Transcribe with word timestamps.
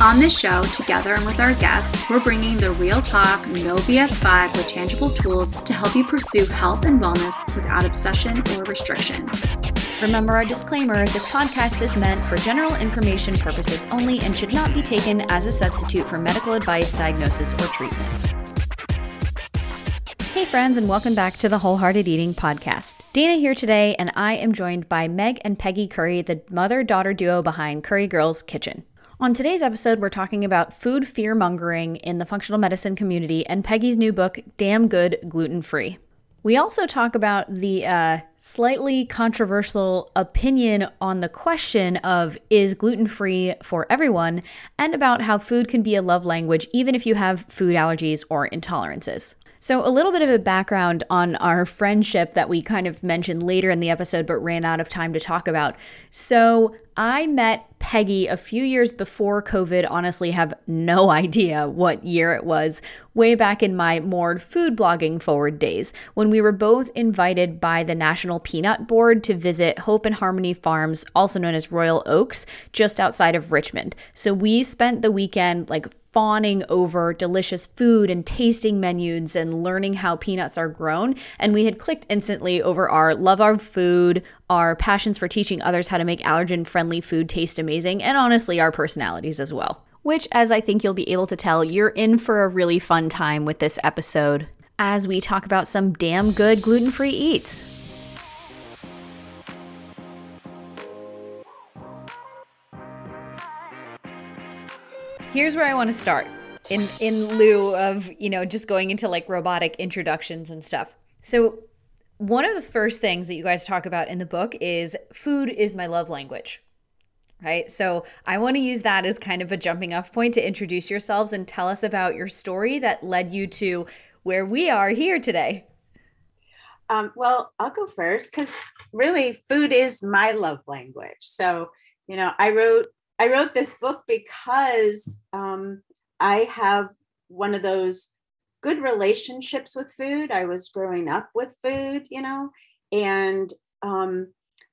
On 0.00 0.18
this 0.18 0.38
show, 0.38 0.62
together 0.62 1.12
and 1.12 1.26
with 1.26 1.40
our 1.40 1.52
guests, 1.56 2.08
we're 2.08 2.20
bringing 2.20 2.56
the 2.56 2.70
real 2.70 3.02
talk, 3.02 3.46
no 3.48 3.76
BS 3.76 4.18
vibe 4.20 4.50
with 4.56 4.66
tangible 4.66 5.10
tools 5.10 5.52
to 5.64 5.74
help 5.74 5.94
you 5.94 6.02
pursue 6.04 6.46
health 6.46 6.86
and 6.86 6.98
wellness 6.98 7.44
without 7.54 7.84
obsession 7.84 8.38
or 8.38 8.64
restriction. 8.64 9.28
Remember 10.00 10.32
our 10.32 10.46
disclaimer 10.46 11.04
this 11.04 11.26
podcast 11.26 11.82
is 11.82 11.96
meant 11.96 12.24
for 12.24 12.38
general 12.38 12.74
information 12.76 13.36
purposes 13.36 13.84
only 13.90 14.20
and 14.20 14.34
should 14.34 14.54
not 14.54 14.72
be 14.72 14.80
taken 14.80 15.20
as 15.30 15.46
a 15.46 15.52
substitute 15.52 16.06
for 16.06 16.16
medical 16.16 16.54
advice, 16.54 16.96
diagnosis, 16.96 17.52
or 17.52 17.66
treatment. 17.66 18.34
Hey, 20.32 20.46
friends, 20.46 20.78
and 20.78 20.88
welcome 20.88 21.14
back 21.14 21.36
to 21.36 21.50
the 21.50 21.58
Wholehearted 21.58 22.08
Eating 22.08 22.32
Podcast. 22.32 23.04
Dana 23.12 23.34
here 23.34 23.54
today, 23.54 23.96
and 23.98 24.10
I 24.16 24.36
am 24.36 24.54
joined 24.54 24.88
by 24.88 25.08
Meg 25.08 25.40
and 25.44 25.58
Peggy 25.58 25.86
Curry, 25.86 26.22
the 26.22 26.40
mother 26.48 26.82
daughter 26.82 27.12
duo 27.12 27.42
behind 27.42 27.84
Curry 27.84 28.06
Girls 28.06 28.40
Kitchen. 28.40 28.84
On 29.22 29.34
today's 29.34 29.60
episode, 29.60 30.00
we're 30.00 30.08
talking 30.08 30.46
about 30.46 30.72
food 30.72 31.06
fear 31.06 31.34
mongering 31.34 31.96
in 31.96 32.16
the 32.16 32.24
functional 32.24 32.58
medicine 32.58 32.96
community 32.96 33.46
and 33.46 33.62
Peggy's 33.62 33.98
new 33.98 34.14
book, 34.14 34.38
Damn 34.56 34.88
Good 34.88 35.18
Gluten 35.28 35.60
Free. 35.60 35.98
We 36.42 36.56
also 36.56 36.86
talk 36.86 37.14
about 37.14 37.54
the 37.54 37.84
uh, 37.84 38.20
slightly 38.38 39.04
controversial 39.04 40.10
opinion 40.16 40.88
on 41.02 41.20
the 41.20 41.28
question 41.28 41.98
of 41.98 42.38
is 42.48 42.72
gluten 42.72 43.06
free 43.06 43.52
for 43.62 43.86
everyone, 43.90 44.42
and 44.78 44.94
about 44.94 45.20
how 45.20 45.36
food 45.36 45.68
can 45.68 45.82
be 45.82 45.96
a 45.96 46.02
love 46.02 46.24
language 46.24 46.66
even 46.72 46.94
if 46.94 47.04
you 47.04 47.14
have 47.14 47.44
food 47.50 47.76
allergies 47.76 48.24
or 48.30 48.48
intolerances. 48.48 49.34
So, 49.62 49.86
a 49.86 49.90
little 49.90 50.10
bit 50.10 50.22
of 50.22 50.30
a 50.30 50.38
background 50.38 51.04
on 51.10 51.36
our 51.36 51.66
friendship 51.66 52.32
that 52.32 52.48
we 52.48 52.62
kind 52.62 52.86
of 52.86 53.02
mentioned 53.02 53.42
later 53.42 53.68
in 53.68 53.80
the 53.80 53.90
episode, 53.90 54.24
but 54.24 54.38
ran 54.38 54.64
out 54.64 54.80
of 54.80 54.88
time 54.88 55.12
to 55.12 55.20
talk 55.20 55.46
about. 55.46 55.76
So, 56.10 56.74
I 56.96 57.26
met 57.26 57.66
Peggy 57.78 58.26
a 58.26 58.38
few 58.38 58.64
years 58.64 58.90
before 58.90 59.42
COVID, 59.42 59.86
honestly, 59.90 60.30
have 60.30 60.54
no 60.66 61.10
idea 61.10 61.68
what 61.68 62.02
year 62.02 62.32
it 62.32 62.44
was, 62.44 62.80
way 63.12 63.34
back 63.34 63.62
in 63.62 63.76
my 63.76 64.00
more 64.00 64.38
food 64.38 64.78
blogging 64.78 65.20
forward 65.20 65.58
days, 65.58 65.92
when 66.14 66.30
we 66.30 66.40
were 66.40 66.52
both 66.52 66.90
invited 66.94 67.60
by 67.60 67.82
the 67.82 67.94
National 67.94 68.40
Peanut 68.40 68.86
Board 68.86 69.22
to 69.24 69.34
visit 69.34 69.80
Hope 69.80 70.06
and 70.06 70.14
Harmony 70.14 70.54
Farms, 70.54 71.04
also 71.14 71.38
known 71.38 71.54
as 71.54 71.70
Royal 71.70 72.02
Oaks, 72.06 72.46
just 72.72 72.98
outside 72.98 73.34
of 73.34 73.52
Richmond. 73.52 73.94
So, 74.14 74.32
we 74.32 74.62
spent 74.62 75.02
the 75.02 75.12
weekend 75.12 75.68
like 75.68 75.86
fawning 76.12 76.64
over 76.68 77.14
delicious 77.14 77.66
food 77.66 78.10
and 78.10 78.26
tasting 78.26 78.80
menus 78.80 79.36
and 79.36 79.62
learning 79.62 79.94
how 79.94 80.16
peanuts 80.16 80.58
are 80.58 80.68
grown. 80.68 81.14
And 81.38 81.52
we 81.52 81.64
had 81.64 81.78
clicked 81.78 82.06
instantly 82.08 82.60
over 82.62 82.88
our 82.88 83.14
love 83.14 83.40
of 83.40 83.62
food, 83.62 84.22
our 84.48 84.74
passions 84.76 85.18
for 85.18 85.28
teaching 85.28 85.62
others 85.62 85.88
how 85.88 85.98
to 85.98 86.04
make 86.04 86.20
allergen 86.20 86.66
friendly 86.66 87.00
food 87.00 87.28
taste 87.28 87.58
amazing, 87.58 88.02
and 88.02 88.16
honestly, 88.16 88.60
our 88.60 88.72
personalities 88.72 89.40
as 89.40 89.52
well. 89.52 89.84
Which, 90.02 90.26
as 90.32 90.50
I 90.50 90.60
think 90.60 90.82
you'll 90.82 90.94
be 90.94 91.10
able 91.10 91.26
to 91.26 91.36
tell, 91.36 91.62
you're 91.62 91.88
in 91.88 92.18
for 92.18 92.42
a 92.42 92.48
really 92.48 92.78
fun 92.78 93.08
time 93.08 93.44
with 93.44 93.58
this 93.58 93.78
episode 93.84 94.48
as 94.78 95.06
we 95.06 95.20
talk 95.20 95.44
about 95.44 95.68
some 95.68 95.92
damn 95.92 96.32
good 96.32 96.62
gluten 96.62 96.90
free 96.90 97.10
eats. 97.10 97.64
Here's 105.32 105.54
where 105.54 105.64
I 105.64 105.74
want 105.74 105.88
to 105.88 105.98
start 105.98 106.26
in 106.68 106.88
in 106.98 107.26
lieu 107.36 107.74
of, 107.76 108.10
you 108.18 108.30
know, 108.30 108.44
just 108.44 108.68
going 108.68 108.90
into 108.90 109.08
like 109.08 109.28
robotic 109.28 109.76
introductions 109.76 110.50
and 110.50 110.64
stuff. 110.64 110.94
So, 111.20 111.60
one 112.18 112.44
of 112.44 112.54
the 112.54 112.62
first 112.62 113.00
things 113.00 113.28
that 113.28 113.34
you 113.34 113.42
guys 113.42 113.64
talk 113.64 113.86
about 113.86 114.08
in 114.08 114.18
the 114.18 114.26
book 114.26 114.54
is 114.60 114.96
food 115.12 115.48
is 115.48 115.74
my 115.74 115.86
love 115.86 116.10
language. 116.10 116.62
Right? 117.42 117.70
So, 117.70 118.04
I 118.26 118.38
want 118.38 118.56
to 118.56 118.60
use 118.60 118.82
that 118.82 119.06
as 119.06 119.18
kind 119.18 119.40
of 119.40 119.52
a 119.52 119.56
jumping 119.56 119.94
off 119.94 120.12
point 120.12 120.34
to 120.34 120.46
introduce 120.46 120.90
yourselves 120.90 121.32
and 121.32 121.46
tell 121.46 121.68
us 121.68 121.82
about 121.82 122.14
your 122.14 122.28
story 122.28 122.78
that 122.80 123.04
led 123.04 123.32
you 123.32 123.46
to 123.46 123.86
where 124.22 124.44
we 124.44 124.68
are 124.68 124.90
here 124.90 125.18
today. 125.18 125.66
Um, 126.88 127.12
well, 127.14 127.52
I'll 127.58 127.70
go 127.70 127.86
first 127.86 128.32
because 128.32 128.54
really 128.92 129.32
food 129.32 129.72
is 129.72 130.02
my 130.02 130.32
love 130.32 130.58
language. 130.66 131.16
So, 131.20 131.70
you 132.08 132.16
know, 132.16 132.32
I 132.38 132.50
wrote 132.50 132.88
I 133.20 133.26
wrote 133.30 133.52
this 133.52 133.74
book 133.74 134.04
because 134.08 135.20
um, 135.34 135.82
I 136.18 136.48
have 136.50 136.88
one 137.28 137.54
of 137.54 137.60
those 137.60 138.08
good 138.62 138.82
relationships 138.82 139.76
with 139.76 139.92
food. 139.92 140.30
I 140.30 140.46
was 140.46 140.70
growing 140.70 141.06
up 141.06 141.28
with 141.34 141.54
food, 141.62 142.06
you 142.08 142.22
know, 142.22 142.48
and 142.92 143.52
um, 143.82 144.28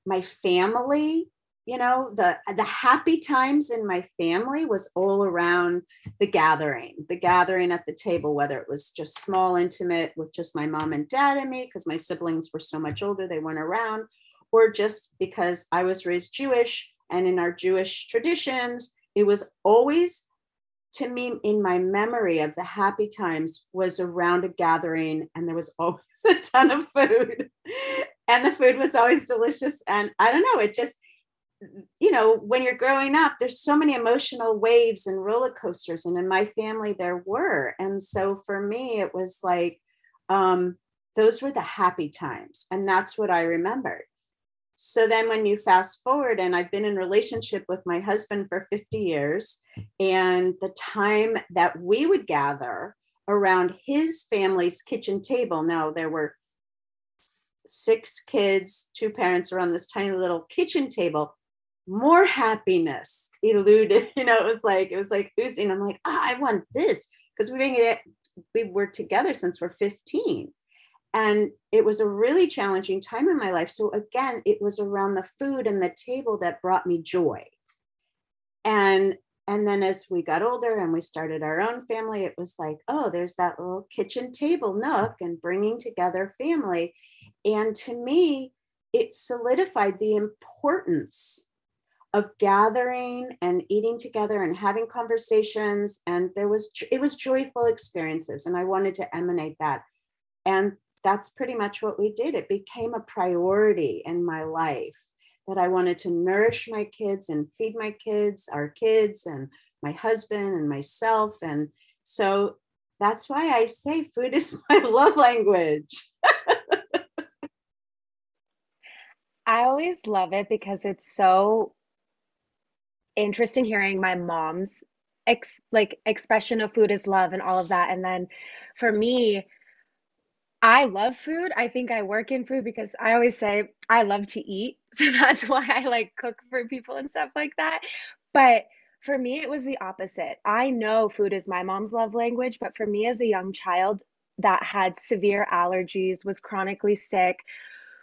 my 0.06 0.22
family, 0.22 1.28
you 1.66 1.76
know, 1.76 2.10
the 2.14 2.38
the 2.56 2.64
happy 2.64 3.18
times 3.18 3.68
in 3.70 3.86
my 3.86 4.02
family 4.18 4.64
was 4.64 4.90
all 4.94 5.22
around 5.24 5.82
the 6.18 6.26
gathering, 6.26 6.94
the 7.10 7.16
gathering 7.16 7.70
at 7.70 7.84
the 7.84 7.92
table, 7.92 8.34
whether 8.34 8.58
it 8.58 8.68
was 8.68 8.88
just 8.88 9.20
small, 9.20 9.56
intimate 9.56 10.14
with 10.16 10.32
just 10.32 10.56
my 10.56 10.64
mom 10.64 10.94
and 10.94 11.06
dad 11.10 11.36
and 11.36 11.50
me, 11.50 11.66
because 11.66 11.86
my 11.86 11.96
siblings 11.96 12.48
were 12.54 12.60
so 12.60 12.78
much 12.78 13.02
older, 13.02 13.28
they 13.28 13.40
weren't 13.40 13.58
around, 13.58 14.04
or 14.52 14.70
just 14.70 15.16
because 15.18 15.66
I 15.70 15.82
was 15.82 16.06
raised 16.06 16.32
Jewish 16.32 16.90
and 17.10 17.26
in 17.26 17.38
our 17.38 17.52
Jewish 17.52 18.06
traditions, 18.08 18.94
it 19.14 19.24
was 19.24 19.48
always 19.64 20.28
to 20.94 21.08
me 21.08 21.34
in 21.44 21.62
my 21.62 21.78
memory 21.78 22.40
of 22.40 22.54
the 22.56 22.64
happy 22.64 23.08
times 23.08 23.66
was 23.72 24.00
around 24.00 24.44
a 24.44 24.48
gathering 24.48 25.28
and 25.34 25.46
there 25.46 25.54
was 25.54 25.72
always 25.78 26.00
a 26.28 26.34
ton 26.34 26.70
of 26.70 26.86
food. 26.94 27.50
And 28.26 28.44
the 28.44 28.52
food 28.52 28.78
was 28.78 28.94
always 28.94 29.26
delicious. 29.26 29.82
And 29.86 30.10
i 30.18 30.32
don't 30.32 30.42
know 30.42 30.60
it 30.62 30.74
just 30.74 30.96
you 31.98 32.12
know 32.12 32.36
when 32.36 32.62
you're 32.62 32.76
growing 32.76 33.16
up 33.16 33.32
there's 33.40 33.60
so 33.60 33.76
many 33.76 33.94
emotional 33.94 34.58
waves 34.58 35.06
and 35.06 35.22
roller 35.22 35.50
coasters. 35.50 36.06
And 36.06 36.18
in 36.18 36.28
my 36.28 36.46
family 36.46 36.94
there 36.98 37.22
were. 37.24 37.74
And 37.78 38.02
so 38.02 38.42
for 38.46 38.60
me 38.60 39.00
it 39.00 39.14
was 39.14 39.40
like 39.42 39.80
um 40.28 40.76
those 41.16 41.42
were 41.42 41.52
the 41.52 41.60
happy 41.60 42.08
times. 42.10 42.66
And 42.70 42.86
that's 42.88 43.18
what 43.18 43.30
i 43.30 43.42
remembered 43.42 44.04
so 44.80 45.08
then 45.08 45.28
when 45.28 45.44
you 45.44 45.56
fast 45.56 46.04
forward 46.04 46.38
and 46.38 46.54
i've 46.54 46.70
been 46.70 46.84
in 46.84 46.94
relationship 46.94 47.64
with 47.68 47.80
my 47.84 47.98
husband 47.98 48.46
for 48.48 48.68
50 48.70 48.96
years 48.96 49.58
and 49.98 50.54
the 50.60 50.72
time 50.78 51.36
that 51.50 51.80
we 51.80 52.06
would 52.06 52.28
gather 52.28 52.94
around 53.26 53.74
his 53.84 54.24
family's 54.30 54.80
kitchen 54.80 55.20
table 55.20 55.64
now 55.64 55.90
there 55.90 56.08
were 56.08 56.32
six 57.66 58.20
kids 58.24 58.90
two 58.94 59.10
parents 59.10 59.52
around 59.52 59.72
this 59.72 59.88
tiny 59.88 60.12
little 60.12 60.42
kitchen 60.42 60.88
table 60.88 61.34
more 61.88 62.24
happiness 62.24 63.30
eluded. 63.42 64.10
You 64.16 64.24
know 64.24 64.36
it 64.36 64.46
was 64.46 64.62
like 64.62 64.92
it 64.92 64.96
was 64.96 65.10
like 65.10 65.32
oozing. 65.40 65.70
I'm 65.70 65.80
like 65.80 65.98
oh, 66.04 66.18
i 66.20 66.34
want 66.38 66.64
this 66.72 67.08
because 67.36 67.50
we've 67.50 67.58
been 67.58 67.96
we 68.54 68.64
were 68.64 68.86
together 68.86 69.34
since 69.34 69.60
we're 69.60 69.70
15 69.70 70.52
and 71.18 71.50
it 71.72 71.84
was 71.84 71.98
a 71.98 72.08
really 72.08 72.46
challenging 72.46 73.00
time 73.00 73.28
in 73.28 73.36
my 73.38 73.50
life. 73.50 73.70
So 73.70 73.90
again 73.90 74.40
it 74.46 74.62
was 74.62 74.78
around 74.78 75.14
the 75.14 75.28
food 75.38 75.66
and 75.66 75.82
the 75.82 75.92
table 75.96 76.38
that 76.38 76.62
brought 76.62 76.86
me 76.86 77.02
joy. 77.02 77.44
And 78.64 79.16
and 79.48 79.66
then 79.66 79.82
as 79.82 80.06
we 80.08 80.22
got 80.22 80.42
older 80.42 80.78
and 80.78 80.92
we 80.92 81.00
started 81.00 81.42
our 81.42 81.60
own 81.60 81.86
family 81.86 82.24
it 82.24 82.34
was 82.38 82.54
like 82.58 82.76
oh 82.86 83.10
there's 83.10 83.34
that 83.34 83.58
little 83.58 83.88
kitchen 83.90 84.30
table 84.30 84.74
nook 84.74 85.14
and 85.20 85.40
bringing 85.40 85.78
together 85.78 86.36
family. 86.38 86.94
And 87.44 87.74
to 87.76 87.96
me 87.96 88.52
it 88.92 89.12
solidified 89.12 89.98
the 89.98 90.14
importance 90.14 91.46
of 92.14 92.30
gathering 92.38 93.36
and 93.42 93.62
eating 93.68 93.98
together 93.98 94.42
and 94.42 94.56
having 94.56 94.86
conversations. 94.86 96.00
And 96.06 96.30
there 96.36 96.48
was 96.48 96.70
it 96.92 97.00
was 97.00 97.16
joyful 97.16 97.64
experiences 97.64 98.46
and 98.46 98.56
i 98.56 98.62
wanted 98.62 98.94
to 98.96 99.16
emanate 99.16 99.56
that. 99.58 99.82
And 100.46 100.76
that's 101.04 101.30
pretty 101.30 101.54
much 101.54 101.82
what 101.82 101.98
we 101.98 102.12
did. 102.12 102.34
It 102.34 102.48
became 102.48 102.94
a 102.94 103.00
priority 103.00 104.02
in 104.04 104.24
my 104.24 104.44
life 104.44 104.96
that 105.46 105.58
I 105.58 105.68
wanted 105.68 105.98
to 105.98 106.10
nourish 106.10 106.68
my 106.70 106.84
kids 106.84 107.28
and 107.28 107.48
feed 107.56 107.74
my 107.76 107.92
kids, 107.92 108.48
our 108.52 108.68
kids, 108.68 109.26
and 109.26 109.48
my 109.82 109.92
husband 109.92 110.54
and 110.54 110.68
myself. 110.68 111.36
And 111.42 111.68
so 112.02 112.56
that's 113.00 113.28
why 113.28 113.50
I 113.50 113.66
say 113.66 114.10
food 114.14 114.34
is 114.34 114.62
my 114.68 114.78
love 114.78 115.16
language. 115.16 116.10
I 119.46 119.62
always 119.62 119.98
love 120.06 120.34
it 120.34 120.48
because 120.50 120.84
it's 120.84 121.14
so 121.14 121.74
interesting 123.16 123.64
hearing 123.64 123.98
my 124.00 124.14
mom's 124.14 124.84
ex- 125.26 125.60
like 125.72 125.98
expression 126.06 126.60
of 126.60 126.72
food 126.74 126.90
is 126.90 127.06
love 127.06 127.32
and 127.32 127.42
all 127.42 127.58
of 127.58 127.68
that 127.68 127.90
and 127.90 128.04
then 128.04 128.28
for 128.76 128.92
me 128.92 129.46
I 130.62 130.84
love 130.86 131.16
food. 131.16 131.52
I 131.56 131.68
think 131.68 131.90
I 131.90 132.02
work 132.02 132.32
in 132.32 132.44
food 132.44 132.64
because 132.64 132.90
I 132.98 133.12
always 133.12 133.38
say 133.38 133.70
I 133.88 134.02
love 134.02 134.26
to 134.28 134.40
eat. 134.40 134.78
So 134.94 135.10
that's 135.12 135.46
why 135.46 135.66
I 135.68 135.82
like 135.86 136.14
cook 136.16 136.36
for 136.50 136.66
people 136.66 136.96
and 136.96 137.10
stuff 137.10 137.30
like 137.36 137.52
that. 137.58 137.80
But 138.32 138.64
for 139.00 139.16
me, 139.18 139.40
it 139.40 139.50
was 139.50 139.62
the 139.62 139.78
opposite. 139.80 140.38
I 140.44 140.70
know 140.70 141.08
food 141.10 141.32
is 141.34 141.46
my 141.46 141.62
mom's 141.62 141.92
love 141.92 142.14
language, 142.14 142.58
but 142.58 142.76
for 142.76 142.86
me 142.86 143.06
as 143.06 143.20
a 143.20 143.26
young 143.26 143.52
child 143.52 144.02
that 144.38 144.62
had 144.62 144.98
severe 144.98 145.46
allergies, 145.52 146.24
was 146.24 146.40
chronically 146.40 146.94
sick, 146.94 147.40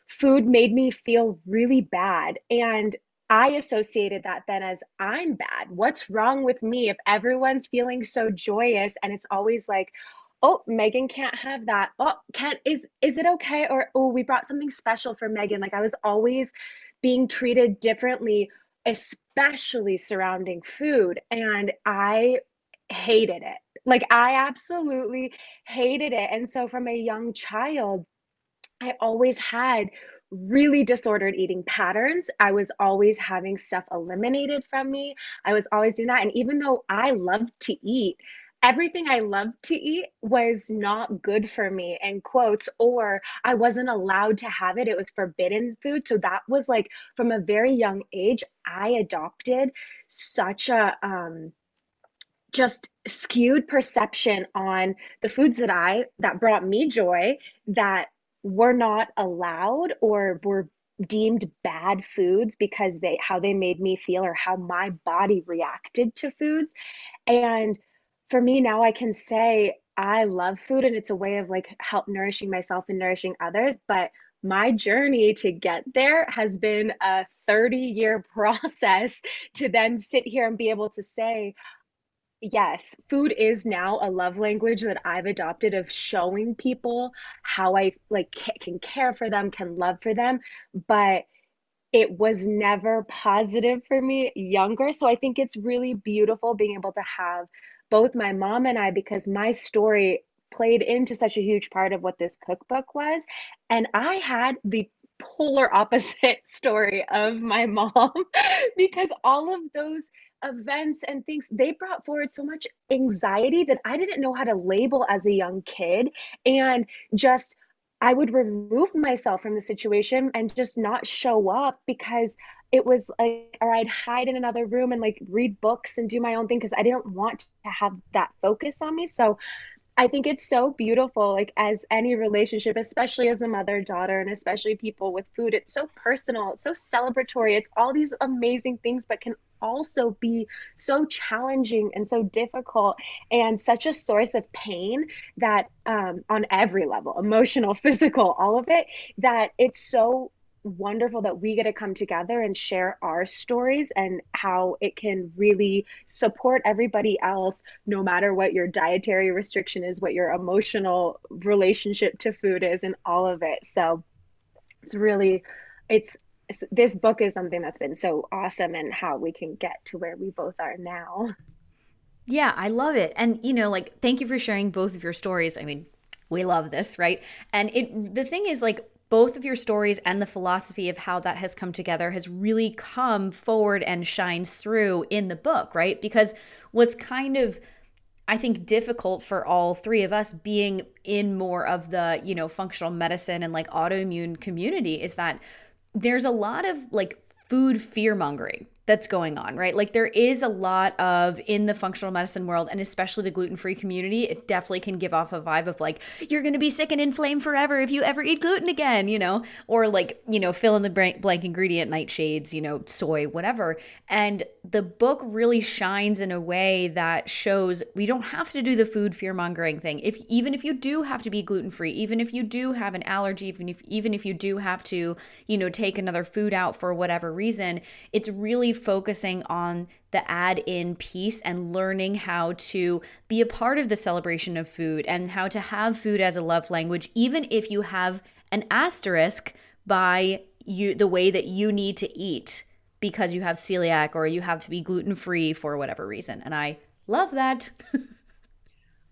food 0.07 0.45
made 0.45 0.73
me 0.73 0.91
feel 0.91 1.39
really 1.47 1.81
bad. 1.81 2.39
And 2.49 2.95
I 3.29 3.49
associated 3.51 4.23
that 4.23 4.43
then 4.47 4.61
as 4.61 4.79
I'm 4.99 5.33
bad. 5.33 5.69
What's 5.69 6.09
wrong 6.09 6.43
with 6.43 6.61
me 6.61 6.89
if 6.89 6.97
everyone's 7.07 7.67
feeling 7.67 8.03
so 8.03 8.29
joyous 8.29 8.93
and 9.01 9.11
it's 9.11 9.25
always 9.31 9.67
like, 9.67 9.91
oh, 10.41 10.61
Megan 10.67 11.07
can't 11.07 11.35
have 11.35 11.65
that. 11.67 11.89
Oh, 11.99 12.13
can't 12.33 12.59
is 12.65 12.85
is 13.01 13.17
it 13.17 13.25
okay? 13.25 13.67
Or 13.69 13.89
oh, 13.95 14.09
we 14.09 14.23
brought 14.23 14.47
something 14.47 14.69
special 14.69 15.15
for 15.15 15.29
Megan. 15.29 15.61
Like 15.61 15.73
I 15.73 15.81
was 15.81 15.95
always 16.03 16.51
being 17.01 17.27
treated 17.27 17.79
differently, 17.79 18.49
especially 18.85 19.97
surrounding 19.97 20.61
food. 20.61 21.19
And 21.31 21.71
I 21.85 22.39
hated 22.89 23.41
it. 23.43 23.57
Like 23.85 24.05
I 24.11 24.35
absolutely 24.47 25.33
hated 25.67 26.13
it. 26.13 26.29
And 26.31 26.49
so 26.49 26.67
from 26.67 26.87
a 26.87 26.95
young 26.95 27.33
child, 27.33 28.05
I 28.81 28.93
always 28.99 29.37
had 29.37 29.89
really 30.31 30.83
disordered 30.83 31.35
eating 31.35 31.63
patterns. 31.65 32.29
I 32.39 32.51
was 32.51 32.71
always 32.79 33.17
having 33.17 33.57
stuff 33.57 33.85
eliminated 33.91 34.63
from 34.69 34.91
me. 34.91 35.15
I 35.45 35.53
was 35.53 35.67
always 35.71 35.95
doing 35.95 36.07
that. 36.07 36.23
And 36.23 36.31
even 36.35 36.59
though 36.59 36.83
I 36.89 37.11
loved 37.11 37.51
to 37.61 37.73
eat, 37.87 38.17
everything 38.65 39.07
I 39.07 39.19
loved 39.19 39.61
to 39.65 39.75
eat 39.75 40.07
was 40.23 40.71
not 40.71 41.21
good 41.21 41.47
for 41.47 41.69
me, 41.69 41.99
in 42.01 42.21
quotes, 42.21 42.67
or 42.79 43.21
I 43.43 43.53
wasn't 43.53 43.89
allowed 43.89 44.39
to 44.39 44.49
have 44.49 44.79
it. 44.79 44.87
It 44.87 44.97
was 44.97 45.11
forbidden 45.11 45.77
food. 45.83 46.07
So 46.07 46.17
that 46.17 46.41
was 46.49 46.67
like 46.67 46.89
from 47.15 47.31
a 47.31 47.39
very 47.39 47.73
young 47.73 48.01
age, 48.11 48.43
I 48.65 48.89
adopted 48.89 49.69
such 50.09 50.69
a, 50.69 50.95
um, 51.03 51.53
just 52.51 52.89
skewed 53.05 53.67
perception 53.67 54.47
on 54.55 54.95
the 55.21 55.29
foods 55.29 55.57
that 55.57 55.69
I 55.69 56.05
that 56.19 56.39
brought 56.39 56.65
me 56.65 56.87
joy 56.87 57.37
that 57.67 58.07
were 58.43 58.73
not 58.73 59.09
allowed 59.17 59.93
or 60.01 60.39
were 60.43 60.69
deemed 61.05 61.51
bad 61.63 62.05
foods 62.05 62.55
because 62.55 62.99
they 62.99 63.19
how 63.21 63.41
they 63.41 63.53
made 63.53 63.81
me 63.81 63.97
feel 63.97 64.23
or 64.23 64.33
how 64.33 64.55
my 64.55 64.91
body 65.05 65.43
reacted 65.45 66.15
to 66.15 66.31
foods 66.31 66.71
and 67.27 67.77
for 68.29 68.41
me 68.41 68.61
now 68.61 68.83
i 68.83 68.91
can 68.91 69.13
say 69.13 69.75
i 69.97 70.23
love 70.23 70.59
food 70.59 70.83
and 70.83 70.95
it's 70.95 71.09
a 71.09 71.15
way 71.15 71.37
of 71.37 71.49
like 71.49 71.75
help 71.79 72.07
nourishing 72.07 72.49
myself 72.49 72.85
and 72.89 72.99
nourishing 72.99 73.35
others 73.39 73.77
but 73.87 74.09
my 74.43 74.71
journey 74.71 75.33
to 75.33 75.51
get 75.51 75.83
there 75.93 76.25
has 76.29 76.57
been 76.57 76.93
a 77.01 77.25
30 77.47 77.77
year 77.77 78.23
process 78.33 79.21
to 79.53 79.69
then 79.69 79.97
sit 79.97 80.27
here 80.27 80.47
and 80.47 80.57
be 80.57 80.69
able 80.69 80.89
to 80.89 81.03
say 81.03 81.53
Yes, 82.41 82.95
food 83.09 83.33
is 83.35 83.65
now 83.65 83.99
a 84.01 84.11
love 84.11 84.37
language 84.37 84.81
that 84.83 85.01
I've 85.05 85.25
adopted 85.25 85.73
of 85.73 85.91
showing 85.91 86.53
people 86.53 87.11
how 87.43 87.75
I 87.75 87.93
like 88.09 88.31
can 88.59 88.77
care 88.79 89.15
for 89.15 89.29
them, 89.29 89.49
can 89.49 89.77
love 89.77 89.97
for 90.03 90.13
them, 90.13 90.39
but 90.87 91.23
it 91.93 92.11
was 92.11 92.45
never 92.45 93.03
positive 93.09 93.81
for 93.87 94.01
me 94.01 94.31
younger. 94.35 94.91
So 94.91 95.07
I 95.07 95.15
think 95.15 95.39
it's 95.39 95.57
really 95.57 95.93
beautiful 95.93 96.53
being 96.53 96.75
able 96.75 96.91
to 96.91 97.03
have 97.17 97.47
both 97.89 98.15
my 98.15 98.33
mom 98.33 98.65
and 98.65 98.77
I 98.77 98.91
because 98.91 99.27
my 99.27 99.51
story 99.51 100.23
played 100.51 100.81
into 100.81 101.15
such 101.15 101.37
a 101.37 101.41
huge 101.41 101.69
part 101.69 101.93
of 101.93 102.01
what 102.01 102.17
this 102.17 102.37
cookbook 102.37 102.95
was. 102.95 103.25
And 103.69 103.87
I 103.93 104.15
had 104.15 104.55
the 104.63 104.89
polar 105.19 105.73
opposite 105.81 106.41
story 106.45 107.05
of 107.09 107.35
my 107.35 107.65
mom 107.65 108.11
because 108.77 109.09
all 109.23 109.53
of 109.53 109.61
those 109.73 110.11
events 110.43 111.03
and 111.03 111.25
things 111.25 111.47
they 111.49 111.71
brought 111.71 112.05
forward 112.05 112.33
so 112.33 112.43
much 112.43 112.67
anxiety 112.91 113.63
that 113.63 113.79
I 113.83 113.97
didn't 113.97 114.21
know 114.21 114.33
how 114.33 114.43
to 114.43 114.55
label 114.55 115.05
as 115.09 115.25
a 115.25 115.31
young 115.31 115.61
kid 115.63 116.09
and 116.45 116.85
just 117.15 117.55
I 118.01 118.13
would 118.13 118.33
remove 118.33 118.93
myself 118.93 119.41
from 119.41 119.55
the 119.55 119.61
situation 119.61 120.29
and 120.35 120.53
just 120.53 120.77
not 120.77 121.07
show 121.07 121.49
up 121.49 121.81
because 121.87 122.35
it 122.71 122.85
was 122.85 123.09
like 123.19 123.57
or 123.61 123.73
I'd 123.73 123.87
hide 123.87 124.27
in 124.27 124.35
another 124.35 124.65
room 124.65 124.91
and 124.91 125.01
like 125.01 125.21
read 125.29 125.59
books 125.61 125.97
and 125.97 126.09
do 126.09 126.19
my 126.19 126.35
own 126.35 126.47
thing 126.47 126.59
because 126.59 126.73
I 126.77 126.83
didn't 126.83 127.05
want 127.05 127.45
to 127.63 127.69
have 127.69 127.93
that 128.13 128.29
focus 128.41 128.81
on 128.81 128.95
me 128.95 129.07
so 129.07 129.37
I 129.97 130.07
think 130.09 130.27
it's 130.27 130.47
so 130.47 130.71
beautiful, 130.71 131.31
like 131.31 131.53
as 131.55 131.85
any 131.89 132.15
relationship, 132.15 132.75
especially 132.75 133.29
as 133.29 133.41
a 133.41 133.47
mother 133.47 133.81
daughter, 133.81 134.19
and 134.19 134.29
especially 134.29 134.75
people 134.75 135.13
with 135.13 135.25
food. 135.37 135.53
It's 135.53 135.73
so 135.73 135.89
personal, 135.95 136.51
it's 136.53 136.63
so 136.63 136.71
celebratory, 136.71 137.57
it's 137.57 137.69
all 137.77 137.93
these 137.93 138.13
amazing 138.19 138.79
things, 138.79 139.03
but 139.07 139.21
can 139.21 139.35
also 139.61 140.17
be 140.19 140.47
so 140.75 141.05
challenging 141.05 141.91
and 141.95 142.07
so 142.07 142.23
difficult 142.23 142.97
and 143.31 143.59
such 143.59 143.85
a 143.85 143.93
source 143.93 144.35
of 144.35 144.51
pain 144.51 145.07
that 145.37 145.69
um, 145.85 146.25
on 146.29 146.45
every 146.51 146.85
level 146.85 147.17
emotional, 147.17 147.73
physical, 147.85 148.35
all 148.37 148.59
of 148.59 148.65
it 148.67 148.87
that 149.19 149.51
it's 149.57 149.79
so 149.89 150.31
wonderful 150.65 151.21
that 151.21 151.39
we 151.39 151.55
get 151.55 151.63
to 151.63 151.73
come 151.73 151.93
together 151.93 152.41
and 152.41 152.57
share 152.57 152.97
our 153.01 153.25
stories 153.25 153.91
and 153.95 154.21
how 154.33 154.75
it 154.81 154.95
can 154.95 155.31
really 155.37 155.85
support 156.07 156.61
everybody 156.65 157.17
else, 157.21 157.63
no 157.85 158.03
matter 158.03 158.33
what 158.33 158.53
your 158.53 158.67
dietary 158.67 159.31
restriction 159.31 159.83
is, 159.83 160.01
what 160.01 160.13
your 160.13 160.31
emotional 160.31 161.19
relationship 161.29 162.17
to 162.19 162.33
food 162.33 162.63
is, 162.63 162.83
and 162.83 162.95
all 163.05 163.27
of 163.27 163.43
it. 163.43 163.59
So 163.63 164.03
it's 164.81 164.95
really, 164.95 165.43
it's, 165.87 166.17
this 166.71 166.95
book 166.95 167.21
is 167.21 167.33
something 167.33 167.61
that's 167.61 167.79
been 167.79 167.95
so 167.95 168.27
awesome 168.31 168.75
and 168.75 168.93
how 168.93 169.17
we 169.17 169.31
can 169.31 169.55
get 169.55 169.83
to 169.85 169.97
where 169.97 170.15
we 170.15 170.31
both 170.31 170.55
are 170.59 170.77
now. 170.77 171.35
Yeah, 172.27 172.53
I 172.55 172.69
love 172.69 172.95
it. 172.95 173.13
And 173.15 173.39
you 173.43 173.53
know, 173.53 173.69
like 173.69 174.01
thank 174.01 174.19
you 174.19 174.27
for 174.27 174.39
sharing 174.39 174.71
both 174.71 174.95
of 174.95 175.03
your 175.03 175.13
stories. 175.13 175.57
I 175.57 175.63
mean, 175.63 175.85
we 176.29 176.43
love 176.43 176.71
this, 176.71 176.97
right? 176.97 177.21
And 177.53 177.69
it 177.75 178.15
the 178.15 178.25
thing 178.25 178.45
is 178.47 178.61
like 178.61 178.79
both 179.15 179.37
of 179.37 179.45
your 179.45 179.55
stories 179.55 179.97
and 179.99 180.21
the 180.21 180.25
philosophy 180.25 180.89
of 180.89 180.97
how 180.97 181.21
that 181.21 181.37
has 181.37 181.55
come 181.55 181.71
together 181.71 182.11
has 182.11 182.27
really 182.27 182.71
come 182.71 183.31
forward 183.31 183.81
and 183.83 184.05
shines 184.05 184.53
through 184.55 185.05
in 185.09 185.29
the 185.29 185.37
book, 185.37 185.73
right? 185.73 186.01
Because 186.01 186.33
what's 186.71 186.95
kind 186.95 187.37
of 187.37 187.57
I 188.27 188.35
think 188.35 188.65
difficult 188.65 189.23
for 189.23 189.45
all 189.45 189.73
three 189.73 190.03
of 190.03 190.11
us 190.11 190.33
being 190.33 190.81
in 191.05 191.37
more 191.37 191.65
of 191.65 191.91
the, 191.91 192.19
you 192.25 192.35
know, 192.35 192.49
functional 192.49 192.91
medicine 192.91 193.41
and 193.41 193.53
like 193.53 193.69
autoimmune 193.69 194.37
community 194.37 195.01
is 195.01 195.15
that 195.15 195.41
there's 195.93 196.25
a 196.25 196.29
lot 196.29 196.65
of 196.65 196.77
like 196.91 197.17
food 197.47 197.81
fear 197.81 198.15
mongering 198.15 198.67
that's 198.85 199.07
going 199.07 199.37
on, 199.37 199.55
right? 199.55 199.75
Like 199.75 199.93
there 199.93 200.05
is 200.05 200.43
a 200.43 200.47
lot 200.47 200.99
of 200.99 201.41
in 201.47 201.65
the 201.65 201.73
functional 201.73 202.11
medicine 202.11 202.45
world 202.45 202.69
and 202.71 202.79
especially 202.79 203.23
the 203.23 203.31
gluten-free 203.31 203.75
community, 203.75 204.25
it 204.25 204.47
definitely 204.47 204.79
can 204.79 204.97
give 204.97 205.13
off 205.13 205.33
a 205.33 205.41
vibe 205.41 205.67
of 205.67 205.79
like 205.79 206.01
you're 206.29 206.43
going 206.43 206.53
to 206.53 206.59
be 206.59 206.69
sick 206.69 206.91
and 206.91 207.01
inflamed 207.01 207.43
forever 207.43 207.79
if 207.79 207.89
you 207.89 208.03
ever 208.03 208.21
eat 208.21 208.41
gluten 208.41 208.69
again, 208.69 209.07
you 209.07 209.17
know, 209.17 209.43
or 209.67 209.87
like, 209.87 210.21
you 210.29 210.39
know, 210.39 210.53
fill 210.53 210.75
in 210.75 210.83
the 210.83 210.89
blank 210.89 211.43
ingredient 211.43 211.89
nightshades, 211.89 212.53
you 212.53 212.61
know, 212.61 212.83
soy, 212.85 213.27
whatever. 213.27 213.77
And 214.07 214.43
the 214.63 214.83
book 214.83 215.21
really 215.23 215.61
shines 215.61 216.19
in 216.21 216.31
a 216.31 216.39
way 216.39 216.89
that 216.89 217.29
shows 217.29 217.81
we 217.95 218.05
don't 218.05 218.25
have 218.25 218.51
to 218.51 218.61
do 218.61 218.75
the 218.75 218.85
food 218.85 219.15
fear 219.15 219.33
mongering 219.33 219.79
thing. 219.79 219.99
If 219.99 220.17
even 220.29 220.53
if 220.53 220.63
you 220.63 220.73
do 220.73 221.01
have 221.01 221.23
to 221.23 221.31
be 221.31 221.41
gluten-free, 221.41 221.91
even 221.91 222.19
if 222.19 222.33
you 222.33 222.43
do 222.43 222.73
have 222.73 222.93
an 222.93 223.03
allergy, 223.03 223.47
even 223.47 223.69
if 223.69 223.81
even 223.83 224.13
if 224.13 224.25
you 224.25 224.33
do 224.33 224.57
have 224.57 224.83
to, 224.83 225.15
you 225.47 225.57
know, 225.57 225.69
take 225.69 225.97
another 225.97 226.23
food 226.23 226.53
out 226.53 226.75
for 226.75 226.93
whatever 226.93 227.33
reason, 227.33 227.81
it's 228.13 228.29
really 228.29 228.74
focusing 228.77 229.43
on 229.43 229.87
the 230.11 230.29
add 230.29 230.59
in 230.65 230.95
piece 230.95 231.41
and 231.41 231.73
learning 231.73 232.15
how 232.15 232.53
to 232.57 233.01
be 233.27 233.41
a 233.41 233.45
part 233.45 233.77
of 233.77 233.89
the 233.89 233.95
celebration 233.95 234.57
of 234.57 234.67
food 234.67 235.05
and 235.07 235.31
how 235.31 235.47
to 235.47 235.59
have 235.59 235.97
food 235.97 236.21
as 236.21 236.37
a 236.37 236.41
love 236.41 236.69
language, 236.69 237.09
even 237.13 237.47
if 237.51 237.69
you 237.69 237.81
have 237.81 238.21
an 238.51 238.65
asterisk 238.71 239.53
by 239.85 240.41
you 240.65 240.95
the 240.95 241.07
way 241.07 241.31
that 241.31 241.45
you 241.45 241.71
need 241.71 241.97
to 241.97 242.17
eat 242.17 242.63
because 242.99 243.33
you 243.33 243.41
have 243.41 243.57
celiac 243.57 244.15
or 244.15 244.25
you 244.25 244.41
have 244.41 244.63
to 244.63 244.69
be 244.69 244.81
gluten 244.81 245.15
free 245.15 245.53
for 245.53 245.77
whatever 245.77 246.07
reason. 246.07 246.41
And 246.43 246.55
I 246.55 246.77
love 247.07 247.31
that. 247.31 247.69
oh 247.93 247.99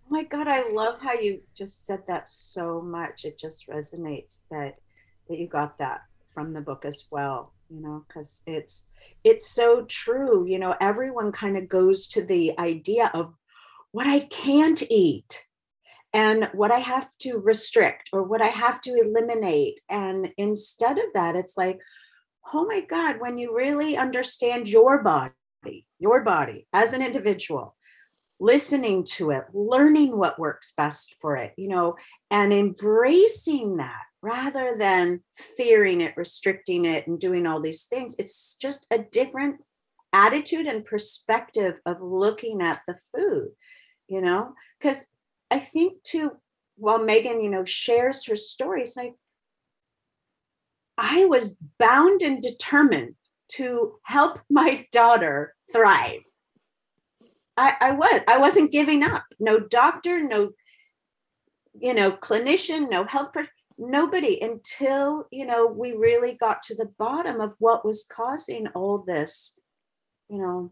my 0.10 0.24
God, 0.24 0.48
I 0.48 0.70
love 0.72 1.00
how 1.00 1.14
you 1.14 1.42
just 1.54 1.86
said 1.86 2.04
that 2.08 2.28
so 2.28 2.82
much. 2.82 3.26
It 3.26 3.38
just 3.38 3.68
resonates 3.68 4.42
that 4.50 4.76
that 5.30 5.38
you 5.38 5.48
got 5.48 5.78
that 5.78 6.02
from 6.34 6.54
the 6.54 6.62
book 6.62 6.86
as 6.86 7.06
well 7.12 7.53
you 7.70 7.82
know 7.82 8.04
because 8.08 8.42
it's 8.46 8.86
it's 9.24 9.50
so 9.50 9.84
true 9.86 10.46
you 10.46 10.60
know 10.60 10.76
everyone 10.82 11.32
kind 11.32 11.58
of 11.58 11.68
goes 11.68 12.08
to 12.08 12.24
the 12.24 12.58
idea 12.60 13.10
of 13.14 13.34
what 13.92 14.08
i 14.08 14.20
can't 14.20 14.84
eat 14.90 15.46
and 16.14 16.50
what 16.54 16.72
i 16.72 16.80
have 16.80 17.10
to 17.18 17.38
restrict 17.38 18.10
or 18.14 18.24
what 18.24 18.42
i 18.42 18.48
have 18.48 18.80
to 18.82 18.92
eliminate. 18.92 19.80
And 19.90 20.32
instead 20.38 20.98
of 20.98 21.06
that 21.14 21.36
it's 21.36 21.58
like 21.58 21.80
oh 22.54 22.66
my 22.66 22.82
god 22.82 23.20
when 23.20 23.38
you 23.38 23.56
really 23.56 23.98
understand 23.98 24.68
your 24.68 25.02
body 25.02 25.32
your 26.00 26.22
body 26.22 26.68
as 26.74 26.94
an 26.94 27.02
individual 27.02 27.76
listening 28.44 29.06
to 29.06 29.32
it, 29.32 29.46
learning 29.54 30.18
what 30.18 30.38
works 30.38 30.74
best 30.76 31.16
for 31.22 31.38
it, 31.38 31.54
you 31.56 31.70
know, 31.70 31.96
and 32.30 32.52
embracing 32.52 33.78
that 33.78 34.04
rather 34.24 34.76
than 34.80 35.20
fearing 35.58 36.00
it, 36.00 36.16
restricting 36.16 36.86
it, 36.86 37.06
and 37.08 37.20
doing 37.20 37.46
all 37.46 37.62
these 37.62 37.84
things. 37.84 38.16
It's 38.18 38.56
just 38.56 38.88
a 38.90 38.98
different 38.98 39.58
attitude 40.14 40.66
and 40.66 40.86
perspective 40.86 41.76
of 41.86 42.02
looking 42.02 42.62
at 42.62 42.80
the 42.88 42.96
food, 43.14 43.50
you 44.08 44.22
know, 44.22 44.54
because 44.80 45.06
I 45.52 45.60
think 45.60 46.02
too, 46.04 46.32
while 46.78 47.04
Megan, 47.04 47.42
you 47.42 47.50
know, 47.50 47.66
shares 47.66 48.26
her 48.28 48.38
stories, 48.38 48.96
like 48.96 49.16
I 50.98 51.26
was 51.26 51.58
bound 51.78 52.22
and 52.22 52.42
determined 52.42 53.16
to 53.56 53.96
help 54.04 54.40
my 54.50 54.88
daughter 54.94 55.54
thrive. 55.72 56.22
I, 57.58 57.74
I 57.82 57.92
was, 57.92 58.22
I 58.28 58.38
wasn't 58.38 58.72
giving 58.72 59.04
up. 59.04 59.26
No 59.38 59.60
doctor, 59.60 60.24
no, 60.24 60.52
you 61.78 61.94
know, 61.94 62.14
clinician, 62.14 62.90
no 62.90 63.04
health, 63.04 63.32
nobody 63.78 64.42
until, 64.42 65.28
you 65.32 65.46
know, 65.46 65.68
we 65.68 65.94
really 65.94 66.34
got 66.34 66.64
to 66.64 66.76
the 66.76 66.92
bottom 66.98 67.42
of 67.42 67.54
what 67.60 67.86
was 67.86 68.06
causing 68.10 68.68
all 68.68 69.00
this, 69.00 69.58
you 70.30 70.38
know, 70.40 70.72